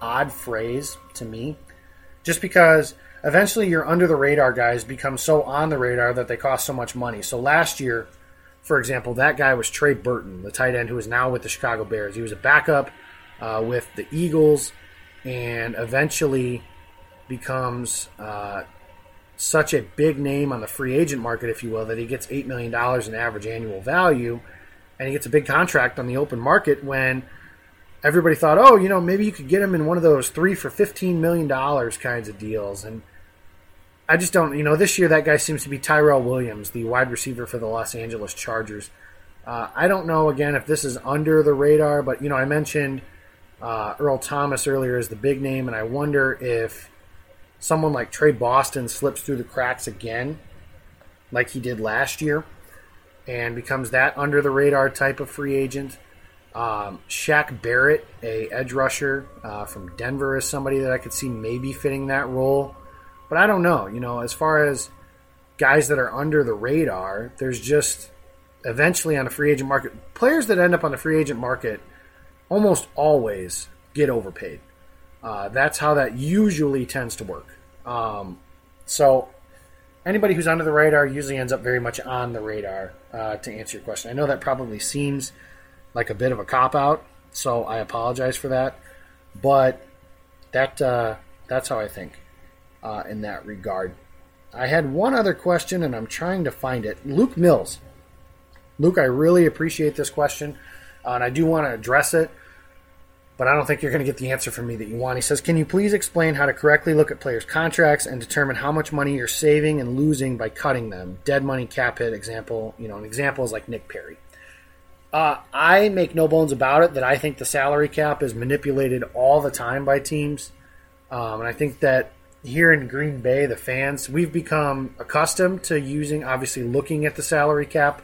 [0.00, 1.56] odd phrase to me,
[2.22, 2.94] just because
[3.24, 6.72] eventually your under the radar guys become so on the radar that they cost so
[6.72, 7.22] much money.
[7.22, 8.06] So last year,
[8.60, 11.48] for example, that guy was Trey Burton, the tight end who is now with the
[11.48, 12.14] Chicago Bears.
[12.14, 12.90] He was a backup
[13.40, 14.72] uh, with the Eagles
[15.24, 16.62] and eventually
[17.32, 18.62] becomes uh,
[19.38, 22.26] such a big name on the free agent market, if you will, that he gets
[22.26, 24.40] $8 million in average annual value
[24.98, 27.22] and he gets a big contract on the open market when
[28.04, 30.54] everybody thought, oh, you know, maybe you could get him in one of those three
[30.54, 32.84] for $15 million kinds of deals.
[32.84, 33.00] And
[34.06, 36.84] I just don't, you know, this year that guy seems to be Tyrell Williams, the
[36.84, 38.90] wide receiver for the Los Angeles Chargers.
[39.46, 42.44] Uh, I don't know, again, if this is under the radar, but, you know, I
[42.44, 43.00] mentioned
[43.62, 46.90] uh, Earl Thomas earlier as the big name, and I wonder if
[47.62, 50.38] someone like Tre Boston slips through the cracks again,
[51.30, 52.44] like he did last year,
[53.28, 55.96] and becomes that under the radar type of free agent.
[56.56, 61.28] Um, Shaq Barrett, a edge rusher uh, from Denver, is somebody that I could see
[61.28, 62.74] maybe fitting that role,
[63.28, 63.86] but I don't know.
[63.86, 64.90] You know, as far as
[65.56, 68.10] guys that are under the radar, there's just
[68.64, 71.80] eventually on the free agent market players that end up on the free agent market
[72.48, 74.58] almost always get overpaid.
[75.22, 77.46] Uh, that's how that usually tends to work.
[77.86, 78.38] Um,
[78.86, 79.28] so
[80.04, 82.92] anybody who's under the radar usually ends up very much on the radar.
[83.12, 85.32] Uh, to answer your question, I know that probably seems
[85.94, 88.78] like a bit of a cop out, so I apologize for that.
[89.40, 89.86] But
[90.52, 92.18] that uh, that's how I think
[92.82, 93.94] uh, in that regard.
[94.54, 97.06] I had one other question, and I'm trying to find it.
[97.06, 97.78] Luke Mills.
[98.78, 100.58] Luke, I really appreciate this question,
[101.04, 102.30] uh, and I do want to address it
[103.36, 105.16] but I don't think you're going to get the answer from me that you want.
[105.16, 108.56] He says, Can you please explain how to correctly look at players' contracts and determine
[108.56, 111.18] how much money you're saving and losing by cutting them?
[111.24, 114.16] Dead money cap hit example, you know, an example is like Nick Perry.
[115.12, 119.02] Uh, I make no bones about it that I think the salary cap is manipulated
[119.14, 120.52] all the time by teams.
[121.10, 125.78] Um, and I think that here in Green Bay, the fans, we've become accustomed to
[125.78, 128.02] using, obviously, looking at the salary cap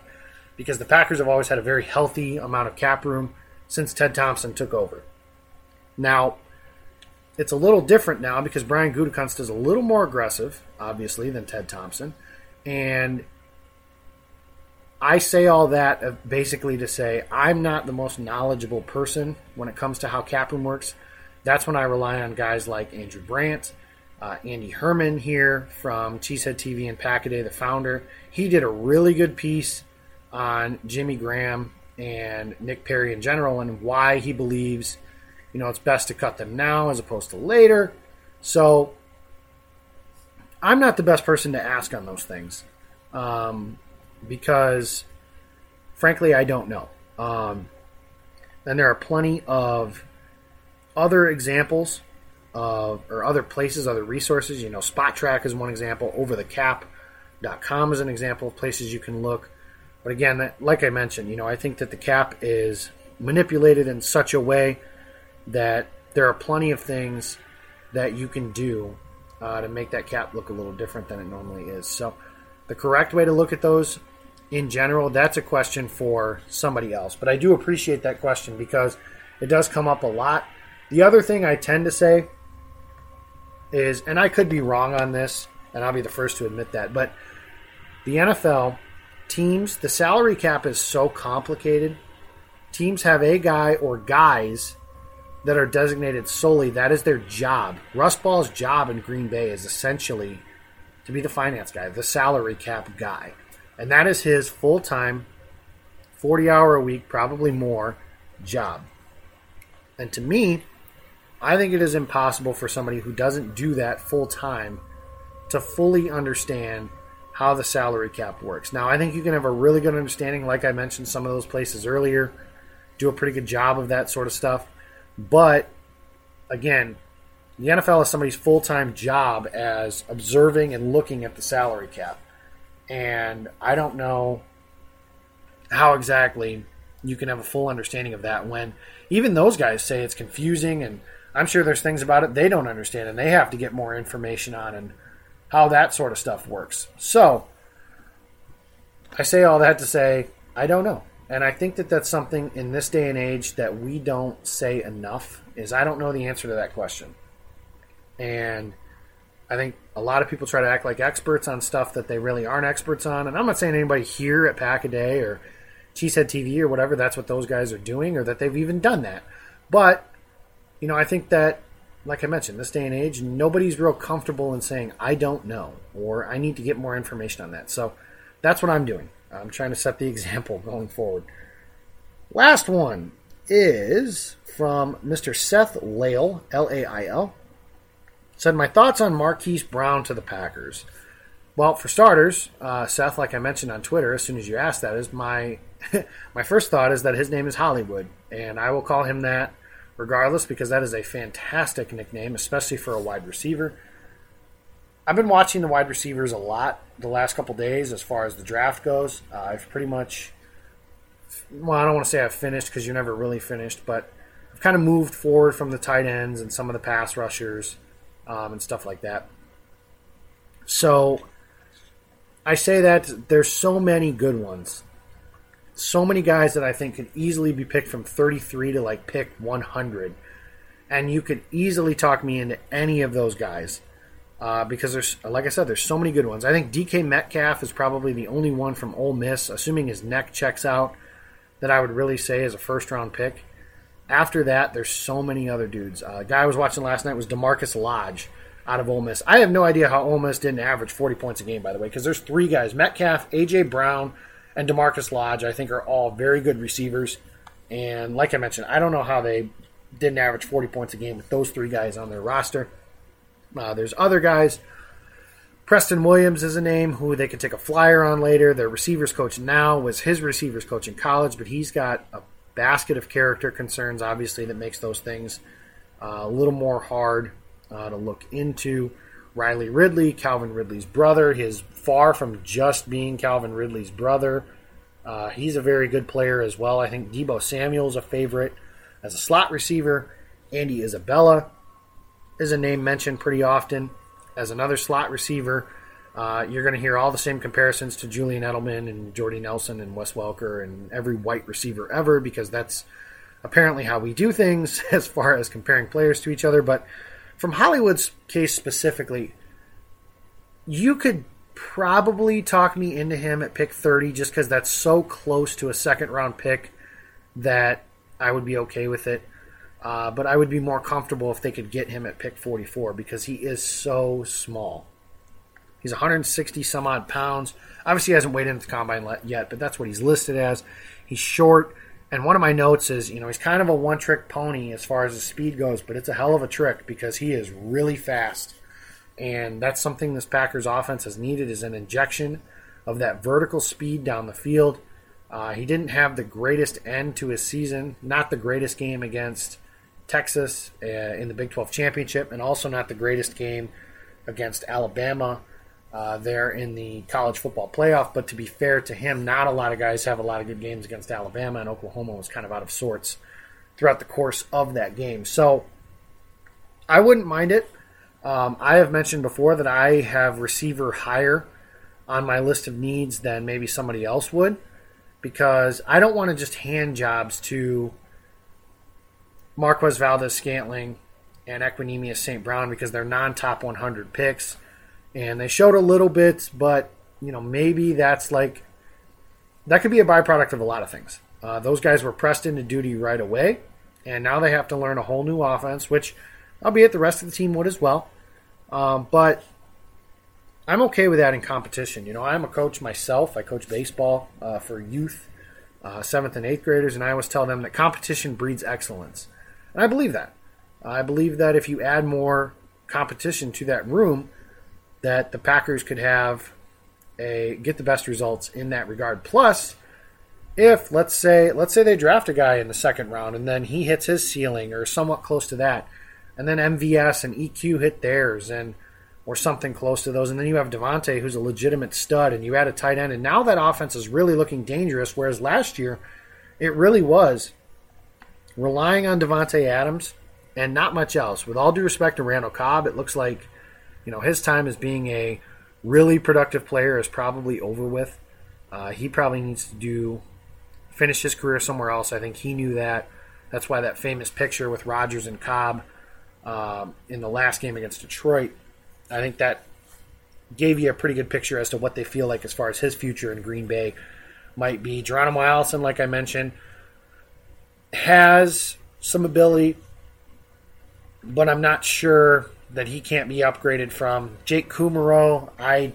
[0.56, 3.32] because the Packers have always had a very healthy amount of cap room
[3.68, 5.02] since Ted Thompson took over.
[5.98, 6.36] Now,
[7.36, 11.44] it's a little different now because Brian Gutekunst is a little more aggressive, obviously, than
[11.44, 12.14] Ted Thompson.
[12.64, 13.24] And
[15.00, 19.68] I say all that uh, basically to say I'm not the most knowledgeable person when
[19.68, 20.94] it comes to how Capron works.
[21.44, 23.72] That's when I rely on guys like Andrew Brandt,
[24.20, 28.02] uh, Andy Herman here from Cheesehead TV and Packaday, the founder.
[28.30, 29.84] He did a really good piece
[30.32, 34.98] on Jimmy Graham and Nick Perry in general and why he believes
[35.52, 37.92] you know, it's best to cut them now as opposed to later.
[38.40, 38.94] So
[40.62, 42.64] I'm not the best person to ask on those things
[43.12, 43.78] um,
[44.26, 45.04] because,
[45.94, 46.88] frankly, I don't know.
[47.18, 47.68] Um,
[48.66, 50.04] and there are plenty of
[50.96, 52.02] other examples
[52.54, 54.62] of, or other places, other resources.
[54.62, 56.12] You know, Spotrac is one example.
[56.18, 59.50] OverTheCap.com is an example of places you can look.
[60.02, 64.00] But again, like I mentioned, you know, I think that the cap is manipulated in
[64.00, 64.78] such a way
[65.52, 67.38] that there are plenty of things
[67.92, 68.96] that you can do
[69.40, 71.86] uh, to make that cap look a little different than it normally is.
[71.86, 72.14] So,
[72.66, 73.98] the correct way to look at those
[74.50, 77.14] in general, that's a question for somebody else.
[77.14, 78.96] But I do appreciate that question because
[79.40, 80.44] it does come up a lot.
[80.90, 82.28] The other thing I tend to say
[83.72, 86.72] is, and I could be wrong on this, and I'll be the first to admit
[86.72, 87.12] that, but
[88.04, 88.78] the NFL
[89.28, 91.96] teams, the salary cap is so complicated.
[92.72, 94.76] Teams have a guy or guys
[95.44, 96.70] that are designated solely.
[96.70, 97.78] That is their job.
[97.94, 100.38] Russ Ball's job in Green Bay is essentially
[101.04, 103.32] to be the finance guy, the salary cap guy.
[103.78, 105.26] And that is his full time,
[106.16, 107.96] 40 hour a week, probably more,
[108.44, 108.82] job.
[109.98, 110.64] And to me,
[111.40, 114.80] I think it is impossible for somebody who doesn't do that full time
[115.50, 116.90] to fully understand
[117.32, 118.72] how the salary cap works.
[118.72, 121.30] Now, I think you can have a really good understanding, like I mentioned some of
[121.30, 122.32] those places earlier,
[122.98, 124.66] do a pretty good job of that sort of stuff.
[125.18, 125.68] But
[126.48, 126.96] again,
[127.58, 132.20] the NFL is somebody's full time job as observing and looking at the salary cap.
[132.88, 134.42] And I don't know
[135.70, 136.64] how exactly
[137.02, 138.74] you can have a full understanding of that when
[139.10, 141.00] even those guys say it's confusing and
[141.34, 143.94] I'm sure there's things about it they don't understand and they have to get more
[143.96, 144.92] information on and
[145.48, 146.88] how that sort of stuff works.
[146.96, 147.46] So
[149.18, 151.02] I say all that to say I don't know.
[151.30, 154.82] And I think that that's something in this day and age that we don't say
[154.82, 157.14] enough is I don't know the answer to that question.
[158.18, 158.72] And
[159.50, 162.18] I think a lot of people try to act like experts on stuff that they
[162.18, 163.26] really aren't experts on.
[163.26, 165.40] And I'm not saying anybody here at Pack a Day or
[165.94, 169.02] Cheesehead TV or whatever, that's what those guys are doing or that they've even done
[169.02, 169.22] that.
[169.70, 170.10] But,
[170.80, 171.60] you know, I think that
[172.08, 175.74] like I mentioned, this day and age, nobody's real comfortable in saying, I don't know,
[175.94, 177.70] or I need to get more information on that.
[177.70, 177.92] So
[178.40, 179.10] that's what I'm doing.
[179.32, 181.24] I'm trying to set the example going forward.
[182.32, 183.12] Last one
[183.48, 185.34] is from Mr.
[185.34, 187.34] Seth Lail, L A I L.
[188.36, 190.84] Said, My thoughts on Marquise Brown to the Packers.
[191.56, 194.82] Well, for starters, uh, Seth, like I mentioned on Twitter, as soon as you asked
[194.82, 195.58] that, is my
[196.34, 199.54] my first thought is that his name is Hollywood, and I will call him that
[199.96, 203.74] regardless because that is a fantastic nickname, especially for a wide receiver.
[205.08, 208.36] I've been watching the wide receivers a lot the last couple days as far as
[208.36, 209.22] the draft goes.
[209.32, 210.32] Uh, I've pretty much,
[211.50, 214.12] well, I don't want to say I've finished because you're never really finished, but
[214.52, 217.76] I've kind of moved forward from the tight ends and some of the pass rushers
[218.26, 219.30] um, and stuff like that.
[220.66, 221.20] So
[222.44, 224.82] I say that there's so many good ones
[225.80, 229.30] so many guys that I think could easily be picked from 33 to like pick
[229.38, 230.14] 100.
[230.90, 233.80] And you could easily talk me into any of those guys
[234.40, 236.44] uh, because there's, like I said, there's so many good ones.
[236.44, 240.32] I think DK Metcalf is probably the only one from Ole Miss, assuming his neck
[240.32, 240.94] checks out,
[241.60, 243.44] that I would really say is a first round pick.
[244.08, 246.02] After that, there's so many other dudes.
[246.02, 248.28] Uh, guy I was watching last night was DaMarkus Lodge
[248.66, 249.22] out of Ole Miss.
[249.26, 251.78] I have no idea how Ole Miss didn't average 40 points a game, by the
[251.78, 253.64] way, because there's three guys Metcalf, A.J.
[253.64, 254.14] Brown,
[254.54, 257.18] and DaMarkus Lodge, I think, are all very good receivers.
[257.70, 259.50] And like I mentioned, I don't know how they
[259.98, 262.68] didn't average 40 points a game with those three guys on their roster.
[263.56, 264.58] Uh, there's other guys.
[265.66, 268.54] Preston Williams is a name who they could take a flyer on later.
[268.54, 272.22] Their receivers coach now was his receivers coach in college, but he's got a
[272.54, 275.40] basket of character concerns, obviously, that makes those things
[276.00, 277.32] uh, a little more hard
[277.70, 278.90] uh, to look into.
[279.34, 281.34] Riley Ridley, Calvin Ridley's brother.
[281.34, 284.44] His far from just being Calvin Ridley's brother.
[285.04, 286.80] Uh, he's a very good player as well.
[286.80, 288.54] I think Deebo Samuel's a favorite
[289.02, 290.10] as a slot receiver.
[290.52, 291.50] Andy Isabella
[292.38, 293.90] is a name mentioned pretty often
[294.36, 295.66] as another slot receiver.
[296.14, 299.80] Uh, you're going to hear all the same comparisons to Julian Edelman and Jordy Nelson
[299.80, 302.84] and Wes Welker and every white receiver ever because that's
[303.44, 306.62] apparently how we do things as far as comparing players to each other.
[306.62, 306.86] But
[307.36, 309.34] from Hollywood's case specifically,
[310.66, 311.24] you could
[311.54, 315.74] probably talk me into him at pick 30 just because that's so close to a
[315.74, 316.72] second round pick
[317.36, 317.84] that
[318.20, 319.22] I would be okay with it.
[319.82, 322.92] Uh, but I would be more comfortable if they could get him at pick 44
[322.92, 324.86] because he is so small.
[325.80, 327.54] He's 160 some odd pounds.
[327.86, 330.64] Obviously, he hasn't weighed into the combine yet, but that's what he's listed as.
[331.06, 331.76] He's short.
[332.10, 334.72] And one of my notes is, you know, he's kind of a one trick pony
[334.72, 337.32] as far as his speed goes, but it's a hell of a trick because he
[337.32, 338.54] is really fast.
[339.18, 342.40] And that's something this Packers offense has needed is an injection
[342.86, 344.80] of that vertical speed down the field.
[345.30, 349.58] Uh, he didn't have the greatest end to his season, not the greatest game against
[350.08, 353.68] Texas uh, in the Big 12 championship, and also not the greatest game
[354.26, 355.40] against Alabama
[355.92, 358.12] uh, there in the college football playoff.
[358.12, 360.46] But to be fair to him, not a lot of guys have a lot of
[360.46, 363.18] good games against Alabama, and Oklahoma was kind of out of sorts
[363.76, 365.24] throughout the course of that game.
[365.24, 365.64] So
[366.88, 367.70] I wouldn't mind it.
[368.24, 371.46] Um, I have mentioned before that I have receiver higher
[372.08, 374.56] on my list of needs than maybe somebody else would
[375.20, 377.92] because I don't want to just hand jobs to
[379.58, 380.96] Marquez Valdes-Scantling
[381.44, 382.44] and Equanimeous St.
[382.44, 384.56] Brown because they're non top 100 picks
[385.16, 386.90] and they showed a little bit, but
[387.20, 388.62] you know maybe that's like
[389.66, 391.18] that could be a byproduct of a lot of things.
[391.42, 393.58] Uh, those guys were pressed into duty right away,
[394.06, 396.14] and now they have to learn a whole new offense, which,
[396.64, 398.08] albeit the rest of the team would as well.
[398.70, 399.42] Um, but
[400.68, 402.06] I'm okay with that in competition.
[402.06, 403.36] You know, I'm a coach myself.
[403.36, 405.28] I coach baseball uh, for youth,
[405.82, 409.26] uh, seventh and eighth graders, and I always tell them that competition breeds excellence,
[409.74, 410.34] and I believe that.
[410.84, 412.54] I believe that if you add more
[412.86, 414.30] competition to that room,
[415.02, 416.52] that the Packers could have
[417.18, 419.24] a get the best results in that regard.
[419.24, 419.76] Plus,
[420.56, 423.64] if let's say let's say they draft a guy in the second round and then
[423.64, 425.88] he hits his ceiling or somewhat close to that,
[426.36, 428.74] and then MVS and EQ hit theirs and
[429.26, 432.42] or something close to those, and then you have Davante who's a legitimate stud, and
[432.42, 435.16] you add a tight end, and now that offense is really looking dangerous.
[435.16, 435.98] Whereas last year,
[436.58, 437.52] it really was
[438.58, 440.12] relying on Davante Adams
[440.54, 441.46] and not much else.
[441.46, 443.48] With all due respect to Randall Cobb, it looks like
[444.08, 445.38] you know, his time as being a
[445.84, 448.18] really productive player is probably over with.
[448.72, 450.22] Uh, he probably needs to do
[450.90, 452.10] finish his career somewhere else.
[452.10, 453.06] I think he knew that.
[453.50, 455.82] That's why that famous picture with Rodgers and Cobb
[456.42, 458.52] um, in the last game against Detroit,
[459.10, 459.64] I think that
[460.56, 462.78] gave you a pretty good picture as to what they feel like as far as
[462.78, 463.94] his future in Green Bay
[464.56, 465.02] might be.
[465.02, 466.52] Geronimo Allison, like I mentioned,
[467.92, 469.76] has some ability
[471.22, 475.50] but I'm not sure that he can't be upgraded from Jake Kumerow.
[475.58, 475.92] I,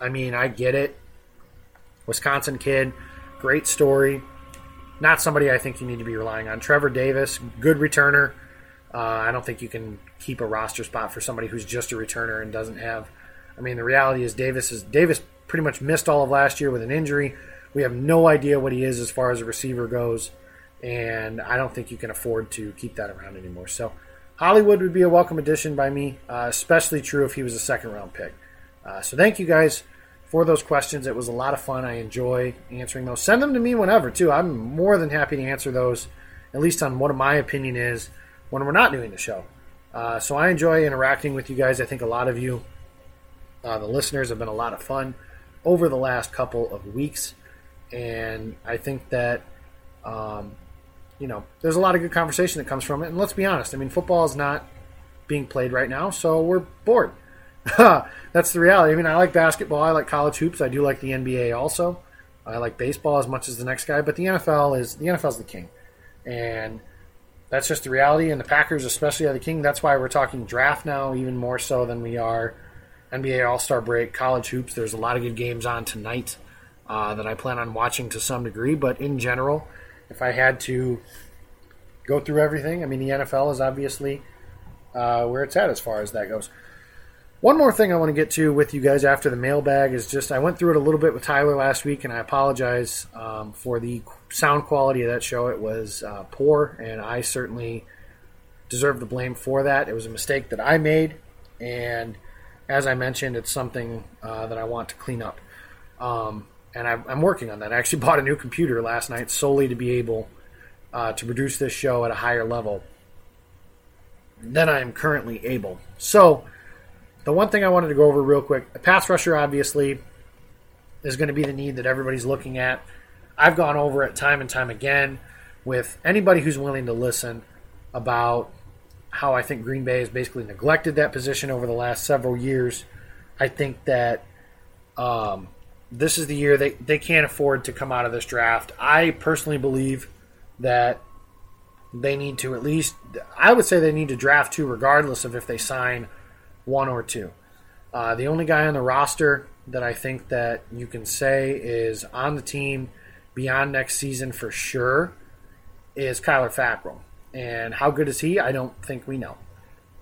[0.00, 0.98] I mean, I get it.
[2.06, 2.92] Wisconsin kid,
[3.38, 4.22] great story.
[5.00, 6.60] Not somebody I think you need to be relying on.
[6.60, 8.32] Trevor Davis, good returner.
[8.92, 11.96] Uh, I don't think you can keep a roster spot for somebody who's just a
[11.96, 13.08] returner and doesn't have.
[13.56, 16.70] I mean, the reality is Davis is Davis pretty much missed all of last year
[16.70, 17.34] with an injury.
[17.72, 20.30] We have no idea what he is as far as a receiver goes,
[20.84, 23.68] and I don't think you can afford to keep that around anymore.
[23.68, 23.92] So
[24.36, 27.58] Hollywood would be a welcome addition by me, uh, especially true if he was a
[27.58, 28.34] second round pick.
[28.84, 29.82] Uh, so thank you guys
[30.26, 31.06] for those questions.
[31.06, 31.86] It was a lot of fun.
[31.86, 33.22] I enjoy answering those.
[33.22, 34.30] Send them to me whenever too.
[34.30, 36.06] I'm more than happy to answer those,
[36.52, 38.10] at least on what my opinion is
[38.50, 39.44] when we're not doing the show.
[39.94, 41.80] Uh, so I enjoy interacting with you guys.
[41.80, 42.62] I think a lot of you,
[43.62, 45.14] uh, the listeners, have been a lot of fun
[45.64, 47.32] over the last couple of weeks,
[47.90, 49.42] and I think that
[50.04, 50.52] um,
[51.18, 53.08] you know there's a lot of good conversation that comes from it.
[53.08, 54.66] And let's be honest, I mean, football is not
[55.26, 57.12] being played right now, so we're bored.
[57.78, 58.92] That's the reality.
[58.92, 59.82] I mean, I like basketball.
[59.82, 60.60] I like college hoops.
[60.60, 62.00] I do like the NBA also.
[62.46, 65.30] I like baseball as much as the next guy, but the NFL is the NFL
[65.30, 65.70] is the king,
[66.26, 66.80] and
[67.48, 68.30] that's just the reality.
[68.30, 69.62] And the Packers, especially, are the king.
[69.62, 72.54] That's why we're talking draft now, even more so than we are
[73.12, 74.74] NBA All Star break, college hoops.
[74.74, 76.36] There's a lot of good games on tonight
[76.86, 78.74] uh, that I plan on watching to some degree.
[78.74, 79.66] But in general,
[80.10, 81.00] if I had to
[82.06, 84.22] go through everything, I mean, the NFL is obviously
[84.94, 86.50] uh, where it's at as far as that goes.
[87.40, 90.10] One more thing I want to get to with you guys after the mailbag is
[90.10, 93.06] just I went through it a little bit with Tyler last week, and I apologize
[93.12, 94.00] um, for the
[94.30, 95.48] sound quality of that show.
[95.48, 97.84] It was uh, poor, and I certainly
[98.70, 99.90] deserve the blame for that.
[99.90, 101.16] It was a mistake that I made,
[101.60, 102.16] and
[102.66, 105.38] as I mentioned, it's something uh, that I want to clean up.
[106.00, 107.72] Um, and I, am working on that.
[107.72, 110.28] I actually bought a new computer last night solely to be able
[110.92, 112.82] uh, to produce this show at a higher level
[114.40, 115.80] than I am currently able.
[115.98, 116.44] So,
[117.24, 119.98] the one thing I wanted to go over real quick a pass rusher, obviously,
[121.02, 122.82] is going to be the need that everybody's looking at.
[123.36, 125.18] I've gone over it time and time again
[125.64, 127.42] with anybody who's willing to listen
[127.92, 128.50] about
[129.10, 132.84] how I think Green Bay has basically neglected that position over the last several years.
[133.38, 134.24] I think that
[134.96, 135.48] um,
[135.90, 138.72] this is the year they, they can't afford to come out of this draft.
[138.78, 140.08] I personally believe
[140.58, 141.00] that
[141.92, 142.94] they need to at least,
[143.38, 146.08] I would say they need to draft two regardless of if they sign
[146.64, 147.30] one or two.
[147.92, 152.04] Uh, the only guy on the roster that I think that you can say is
[152.04, 152.90] on the team
[153.34, 155.12] beyond next season for sure
[155.94, 156.98] is Kyler Fackrell.
[157.32, 158.38] And how good is he?
[158.38, 159.36] I don't think we know.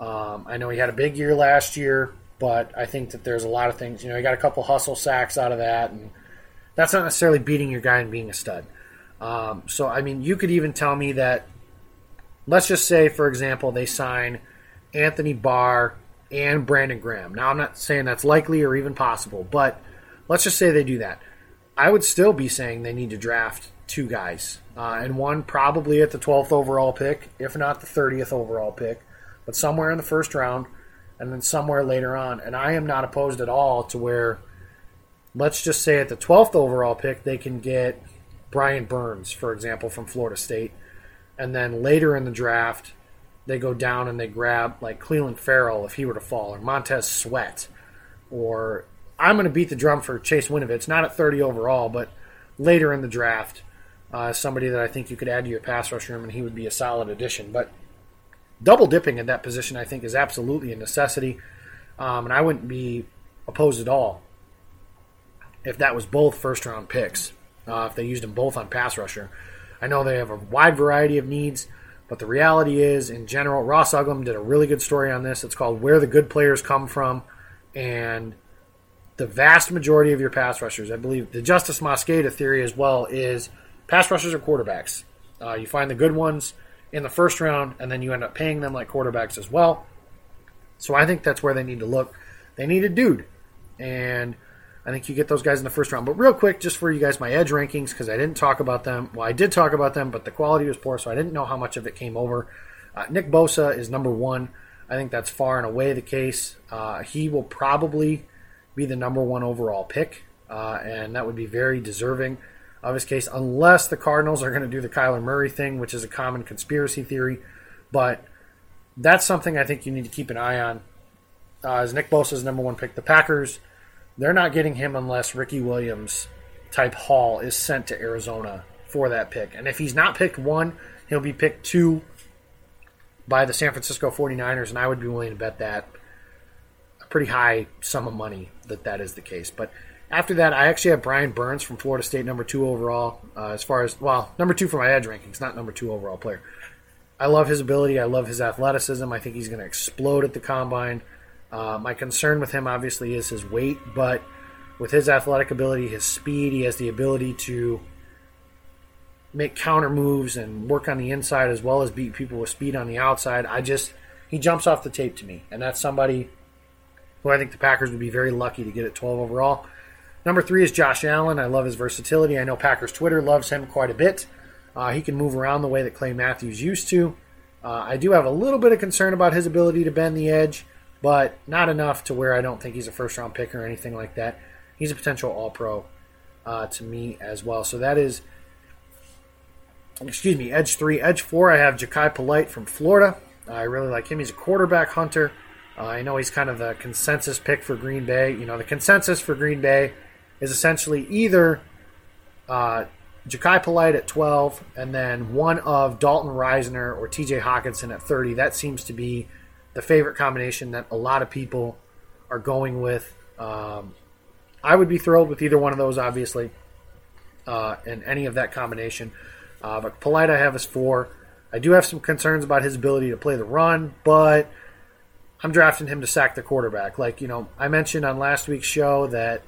[0.00, 2.12] Um, I know he had a big year last year,
[2.42, 4.02] but I think that there's a lot of things.
[4.02, 6.10] You know, he got a couple hustle sacks out of that, and
[6.74, 8.66] that's not necessarily beating your guy and being a stud.
[9.20, 11.46] Um, so, I mean, you could even tell me that,
[12.48, 14.40] let's just say, for example, they sign
[14.92, 15.94] Anthony Barr
[16.32, 17.32] and Brandon Graham.
[17.32, 19.80] Now, I'm not saying that's likely or even possible, but
[20.26, 21.22] let's just say they do that.
[21.76, 26.02] I would still be saying they need to draft two guys, uh, and one probably
[26.02, 29.00] at the 12th overall pick, if not the 30th overall pick,
[29.46, 30.66] but somewhere in the first round,
[31.22, 32.40] and then somewhere later on.
[32.40, 34.40] And I am not opposed at all to where,
[35.36, 38.02] let's just say at the 12th overall pick, they can get
[38.50, 40.72] Brian Burns, for example, from Florida State,
[41.38, 42.92] and then later in the draft,
[43.46, 46.58] they go down and they grab like Clelin Ferrell if he were to fall, or
[46.58, 47.68] Montez Sweat,
[48.28, 48.84] or
[49.16, 52.10] I'm going to beat the drum for Chase Winovich, not at 30 overall, but
[52.58, 53.62] later in the draft
[54.12, 56.42] uh, somebody that I think you could add to your pass rush room, and he
[56.42, 57.52] would be a solid addition.
[57.52, 57.70] But
[58.62, 61.38] double dipping in that position, I think, is absolutely a necessity,
[61.98, 63.06] um, and I wouldn't be
[63.46, 64.22] opposed at all
[65.64, 67.32] if that was both first round picks.
[67.66, 69.30] Uh, if they used them both on pass rusher,
[69.80, 71.68] I know they have a wide variety of needs,
[72.08, 75.44] but the reality is, in general, Ross Uglem did a really good story on this.
[75.44, 77.22] It's called "Where the Good Players Come From,"
[77.74, 78.34] and
[79.16, 83.06] the vast majority of your pass rushers, I believe, the Justis Mosqueda theory as well
[83.06, 83.50] is
[83.86, 85.04] pass rushers are quarterbacks.
[85.40, 86.54] Uh, you find the good ones
[86.92, 89.86] in the first round, and then you end up paying them like quarterbacks as well.
[90.78, 92.14] So I think that's where they need to look.
[92.56, 93.24] They need a dude,
[93.78, 94.36] and
[94.84, 96.06] I think you get those guys in the first round.
[96.06, 98.84] But real quick, just for you guys, my edge rankings because I didn't talk about
[98.84, 99.10] them.
[99.14, 101.46] Well, I did talk about them, but the quality was poor, so I didn't know
[101.46, 102.48] how much of it came over.
[102.94, 104.50] Uh, Nick Bosa is number one.
[104.90, 106.56] I think that's far and away the case.
[106.70, 108.26] Uh, he will probably
[108.74, 112.36] be the number one overall pick, uh, and that would be very deserving
[112.82, 115.94] of his case, unless the Cardinals are going to do the Kyler Murray thing, which
[115.94, 117.38] is a common conspiracy theory.
[117.92, 118.24] But
[118.96, 120.80] that's something I think you need to keep an eye on.
[121.64, 123.60] Uh, as Nick Bosa's number one pick, the Packers,
[124.18, 126.26] they're not getting him unless Ricky Williams
[126.72, 129.54] type haul is sent to Arizona for that pick.
[129.54, 130.76] And if he's not picked one,
[131.08, 132.02] he'll be picked two
[133.28, 135.88] by the San Francisco 49ers, and I would be willing to bet that
[137.00, 139.50] a pretty high sum of money that that is the case.
[139.50, 139.72] But
[140.12, 143.20] after that, I actually have Brian Burns from Florida State, number two overall.
[143.34, 146.18] Uh, as far as well, number two for my edge rankings, not number two overall
[146.18, 146.42] player.
[147.18, 147.98] I love his ability.
[147.98, 149.10] I love his athleticism.
[149.10, 151.02] I think he's going to explode at the combine.
[151.50, 154.22] Uh, my concern with him, obviously, is his weight, but
[154.78, 157.80] with his athletic ability, his speed, he has the ability to
[159.32, 162.76] make counter moves and work on the inside as well as beat people with speed
[162.76, 163.46] on the outside.
[163.46, 163.94] I just
[164.28, 166.28] he jumps off the tape to me, and that's somebody
[167.22, 169.66] who I think the Packers would be very lucky to get at 12 overall.
[170.24, 171.38] Number three is Josh Allen.
[171.38, 172.38] I love his versatility.
[172.38, 174.26] I know Packers Twitter loves him quite a bit.
[174.74, 177.16] Uh, he can move around the way that Clay Matthews used to.
[177.64, 180.30] Uh, I do have a little bit of concern about his ability to bend the
[180.30, 180.64] edge,
[181.00, 183.94] but not enough to where I don't think he's a first round pick or anything
[183.94, 184.38] like that.
[184.76, 185.84] He's a potential All Pro
[186.46, 187.64] uh, to me as well.
[187.64, 188.22] So that is
[190.00, 191.00] excuse me, edge three.
[191.00, 193.16] Edge four, I have Jachai Polite from Florida.
[193.48, 194.18] I really like him.
[194.18, 195.32] He's a quarterback hunter.
[195.76, 198.32] Uh, I know he's kind of the consensus pick for Green Bay.
[198.32, 199.92] You know, the consensus for Green Bay
[200.42, 201.60] is essentially either
[202.48, 202.84] uh,
[203.28, 208.34] Jachai Polite at 12 and then one of Dalton Risner or TJ Hockenson at 30.
[208.34, 209.28] That seems to be
[209.74, 211.78] the favorite combination that a lot of people
[212.28, 213.16] are going with.
[213.38, 213.94] Um,
[214.64, 216.50] I would be thrilled with either one of those, obviously,
[217.46, 219.12] uh, and any of that combination.
[219.62, 221.08] Uh, but Polite, I have as four.
[221.52, 224.50] I do have some concerns about his ability to play the run, but
[225.42, 226.98] I'm drafting him to sack the quarterback.
[226.98, 229.42] Like, you know, I mentioned on last week's show that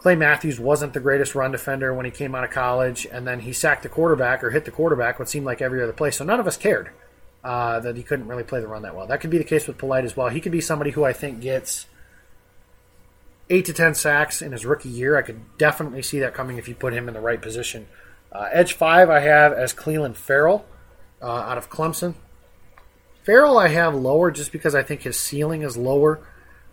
[0.00, 3.40] Clay Matthews wasn't the greatest run defender when he came out of college, and then
[3.40, 6.10] he sacked the quarterback or hit the quarterback what seemed like every other play.
[6.10, 6.90] So none of us cared
[7.44, 9.06] uh, that he couldn't really play the run that well.
[9.06, 10.28] That could be the case with Polite as well.
[10.28, 11.86] He could be somebody who I think gets
[13.50, 15.16] eight to ten sacks in his rookie year.
[15.16, 17.86] I could definitely see that coming if you put him in the right position
[18.32, 20.64] uh, edge five, I have as Clelin Ferrell
[21.20, 22.14] uh, out of Clemson.
[23.24, 26.20] Ferrell, I have lower just because I think his ceiling is lower.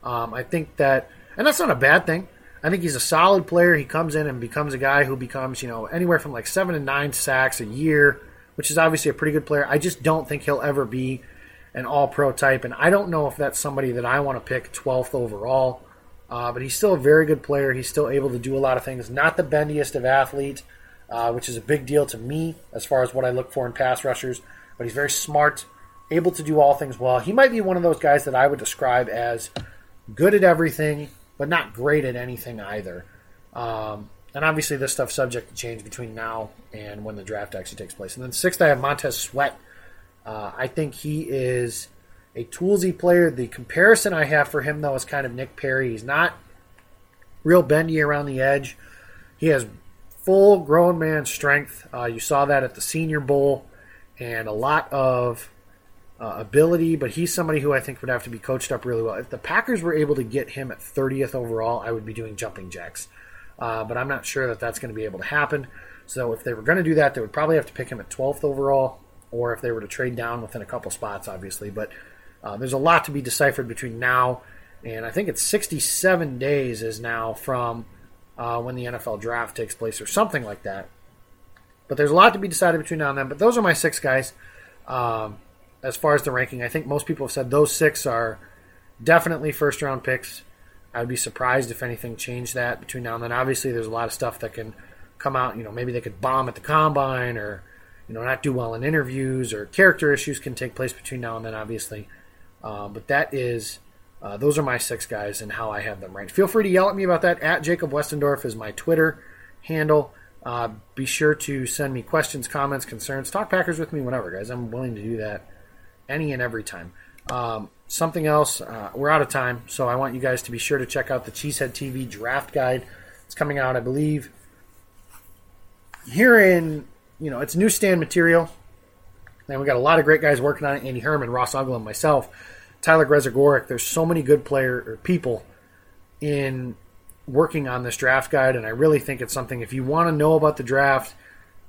[0.03, 2.27] Um, I think that, and that's not a bad thing.
[2.63, 3.75] I think he's a solid player.
[3.75, 6.73] He comes in and becomes a guy who becomes, you know, anywhere from like seven
[6.73, 8.21] to nine sacks a year,
[8.55, 9.65] which is obviously a pretty good player.
[9.67, 11.21] I just don't think he'll ever be
[11.73, 14.41] an all pro type, and I don't know if that's somebody that I want to
[14.41, 15.81] pick 12th overall.
[16.29, 17.71] Uh, but he's still a very good player.
[17.71, 19.09] He's still able to do a lot of things.
[19.09, 20.61] Not the bendiest of athletes
[21.09, 23.65] uh, which is a big deal to me as far as what I look for
[23.65, 24.41] in pass rushers.
[24.77, 25.65] But he's very smart,
[26.11, 27.19] able to do all things well.
[27.19, 29.49] He might be one of those guys that I would describe as
[30.13, 33.05] good at everything, but not great at anything either.
[33.53, 37.77] Um, and obviously, this stuff's subject to change between now and when the draft actually
[37.77, 38.15] takes place.
[38.15, 39.57] And then sixth, I have Montez Sweat.
[40.25, 41.87] Uh, I think he is
[42.35, 43.31] a toolsy player.
[43.31, 45.91] The comparison I have for him, though, is kind of Nick Perry.
[45.91, 46.33] He's not
[47.43, 48.77] real bendy around the edge.
[49.37, 49.65] He has
[50.23, 51.87] full grown man strength.
[51.93, 53.65] Uh, you saw that at the Senior Bowl,
[54.19, 55.49] and a lot of
[56.19, 56.95] uh, ability.
[56.95, 59.15] But he's somebody who I think would have to be coached up really well.
[59.15, 62.35] If the Packers were able to get him at 30th overall, I would be doing
[62.35, 63.07] jumping jacks.
[63.59, 65.67] Uh, but I'm not sure that that's going to be able to happen.
[66.05, 67.99] So if they were going to do that, they would probably have to pick him
[67.99, 68.99] at 12th overall,
[69.31, 71.69] or if they were to trade down within a couple spots, obviously.
[71.69, 71.91] But
[72.43, 74.41] uh, there's a lot to be deciphered between now
[74.83, 77.85] and I think it's 67 days is now from
[78.37, 80.89] uh, when the NFL draft takes place or something like that.
[81.87, 83.27] But there's a lot to be decided between now and then.
[83.27, 84.33] But those are my six guys.
[84.87, 85.37] Um,
[85.83, 88.39] as far as the ranking, I think most people have said those six are
[89.03, 90.43] definitely first round picks.
[90.93, 93.31] I would be surprised if anything changed that between now and then.
[93.31, 94.73] Obviously, there's a lot of stuff that can
[95.17, 95.57] come out.
[95.57, 97.63] You know, maybe they could bomb at the combine or,
[98.07, 101.37] you know, not do well in interviews or character issues can take place between now
[101.37, 102.07] and then, obviously.
[102.63, 103.79] Uh, but that is
[104.21, 106.31] uh, those are my six guys and how I have them ranked.
[106.31, 107.41] Feel free to yell at me about that.
[107.41, 109.23] At Jacob Westendorf is my Twitter
[109.61, 110.13] handle.
[110.43, 113.29] Uh, be sure to send me questions, comments, concerns.
[113.29, 114.49] Talk Packers with me whenever, guys.
[114.49, 115.45] I'm willing to do that
[116.09, 116.93] any and every time.
[117.29, 120.57] Um, something else, uh, we're out of time, so I want you guys to be
[120.57, 122.85] sure to check out the Cheesehead TV draft guide.
[123.25, 124.31] It's coming out, I believe,
[126.09, 126.85] here in,
[127.19, 128.49] you know, it's newsstand material.
[129.49, 131.83] And we got a lot of great guys working on it Andy Herman, Ross Uglem,
[131.83, 132.29] myself.
[132.81, 133.67] Tyler Grezagoric.
[133.67, 135.43] There's so many good player or people
[136.21, 136.75] in
[137.27, 140.11] working on this draft guide, and I really think it's something if you want to
[140.11, 141.13] know about the draft,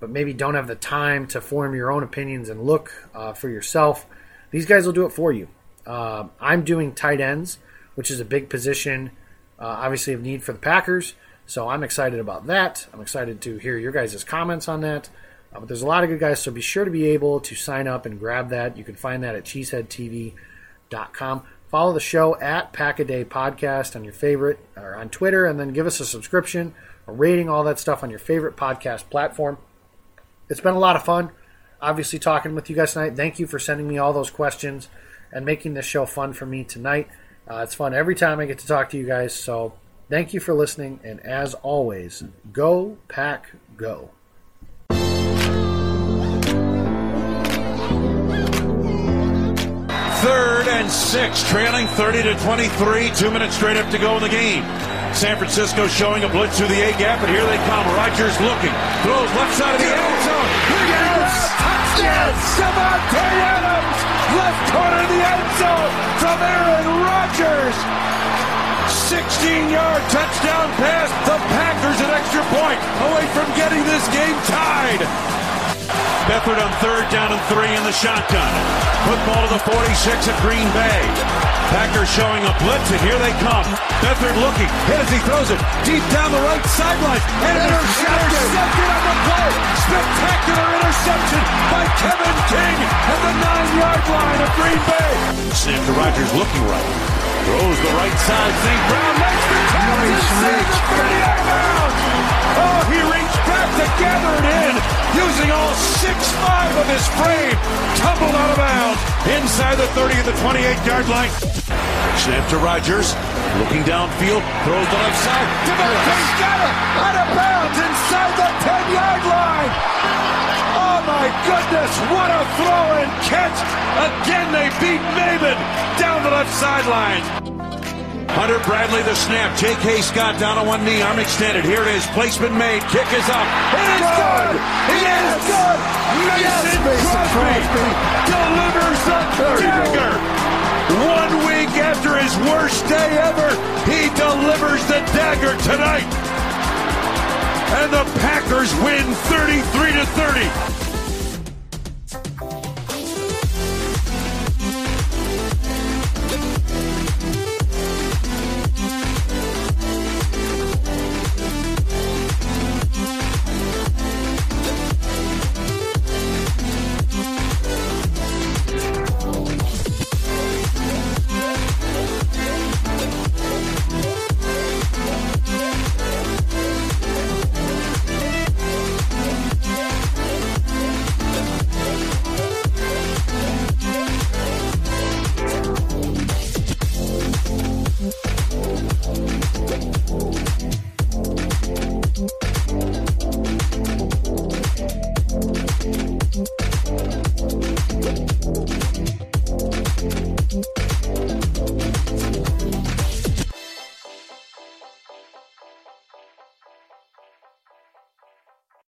[0.00, 3.48] but maybe don't have the time to form your own opinions and look uh, for
[3.48, 4.06] yourself,
[4.50, 5.48] these guys will do it for you.
[5.86, 7.58] Uh, I'm doing tight ends,
[7.94, 9.10] which is a big position,
[9.58, 11.14] uh, obviously of need for the Packers.
[11.46, 12.86] So I'm excited about that.
[12.92, 15.08] I'm excited to hear your guys' comments on that.
[15.52, 17.54] Uh, but there's a lot of good guys, so be sure to be able to
[17.54, 18.76] sign up and grab that.
[18.76, 21.42] You can find that at cheeseheadtv.com.
[21.70, 25.58] Follow the show at Pack a Day Podcast on your favorite or on Twitter, and
[25.58, 26.74] then give us a subscription,
[27.06, 29.56] a rating, all that stuff on your favorite podcast platform.
[30.50, 31.30] It's been a lot of fun.
[31.80, 33.16] Obviously talking with you guys tonight.
[33.16, 34.88] Thank you for sending me all those questions
[35.32, 37.08] and making this show fun for me tonight.
[37.48, 39.34] Uh, it's fun every time I get to talk to you guys.
[39.34, 39.74] So
[40.10, 41.00] thank you for listening.
[41.04, 44.10] And as always, go, pack, go.
[50.18, 53.10] Third and six, trailing 30 to 23.
[53.14, 54.64] Two minutes straight up to go in the game.
[55.14, 57.86] San Francisco showing a blitz through the A gap, and here they come.
[57.94, 60.77] Rodgers looking, throws left side of the end zone.
[61.98, 62.38] Yes!
[62.58, 63.98] Davante Adams,
[64.38, 65.92] left corner of the end zone
[66.22, 67.76] from Aaron Rodgers.
[69.10, 71.10] 16-yard touchdown pass.
[71.26, 72.80] The Packers an extra point
[73.10, 75.37] away from getting this game tied.
[76.28, 78.52] Beathard on third down and three in the shotgun.
[79.08, 81.00] Football to the 46 at Green Bay.
[81.72, 83.64] Packers showing a blitz, and here they come.
[84.04, 85.56] Beathard looking, hit as he throws it
[85.88, 87.24] deep down the right sideline.
[87.48, 88.44] And intercepted.
[88.44, 89.48] intercepted on the play.
[89.88, 95.12] Spectacular interception by Kevin King at the nine-yard line of Green Bay.
[95.56, 97.17] Snap to Rodgers looking right.
[97.46, 98.54] Throws the right side.
[98.64, 98.82] St.
[98.88, 99.88] Brown makes the catch.
[99.98, 100.76] Nice reach.
[100.98, 101.48] 30 out
[102.58, 104.74] Oh, he reached back to gather it in,
[105.14, 107.56] using all six-five of his frame.
[108.02, 109.00] Tumbled out of bounds
[109.30, 111.30] inside the 30 of the 28-yard line.
[112.18, 113.14] Snap to Rodgers,
[113.62, 115.48] looking downfield, throws the left side.
[115.70, 120.47] Davante's got it, out of bounds inside the 10-yard line.
[121.08, 123.56] Oh my goodness, what a throw and catch!
[123.96, 125.56] Again, they beat Maven
[125.96, 127.24] down the left sideline.
[128.36, 129.56] Hunter Bradley the snap.
[129.56, 130.04] J.K.
[130.04, 131.64] Scott down on one knee, arm extended.
[131.64, 132.04] Here it is.
[132.12, 132.84] Placement made.
[132.92, 133.48] Kick is up.
[133.72, 134.52] It is good.
[134.52, 135.32] It yes.
[135.32, 135.78] is good.
[136.28, 137.88] Mason, Mason Crosby,
[138.28, 139.20] delivers the
[139.64, 140.12] dagger.
[141.08, 143.48] One week after his worst day ever,
[143.88, 146.04] he delivers the dagger tonight.
[147.80, 150.77] And the Packers win 33 to 30.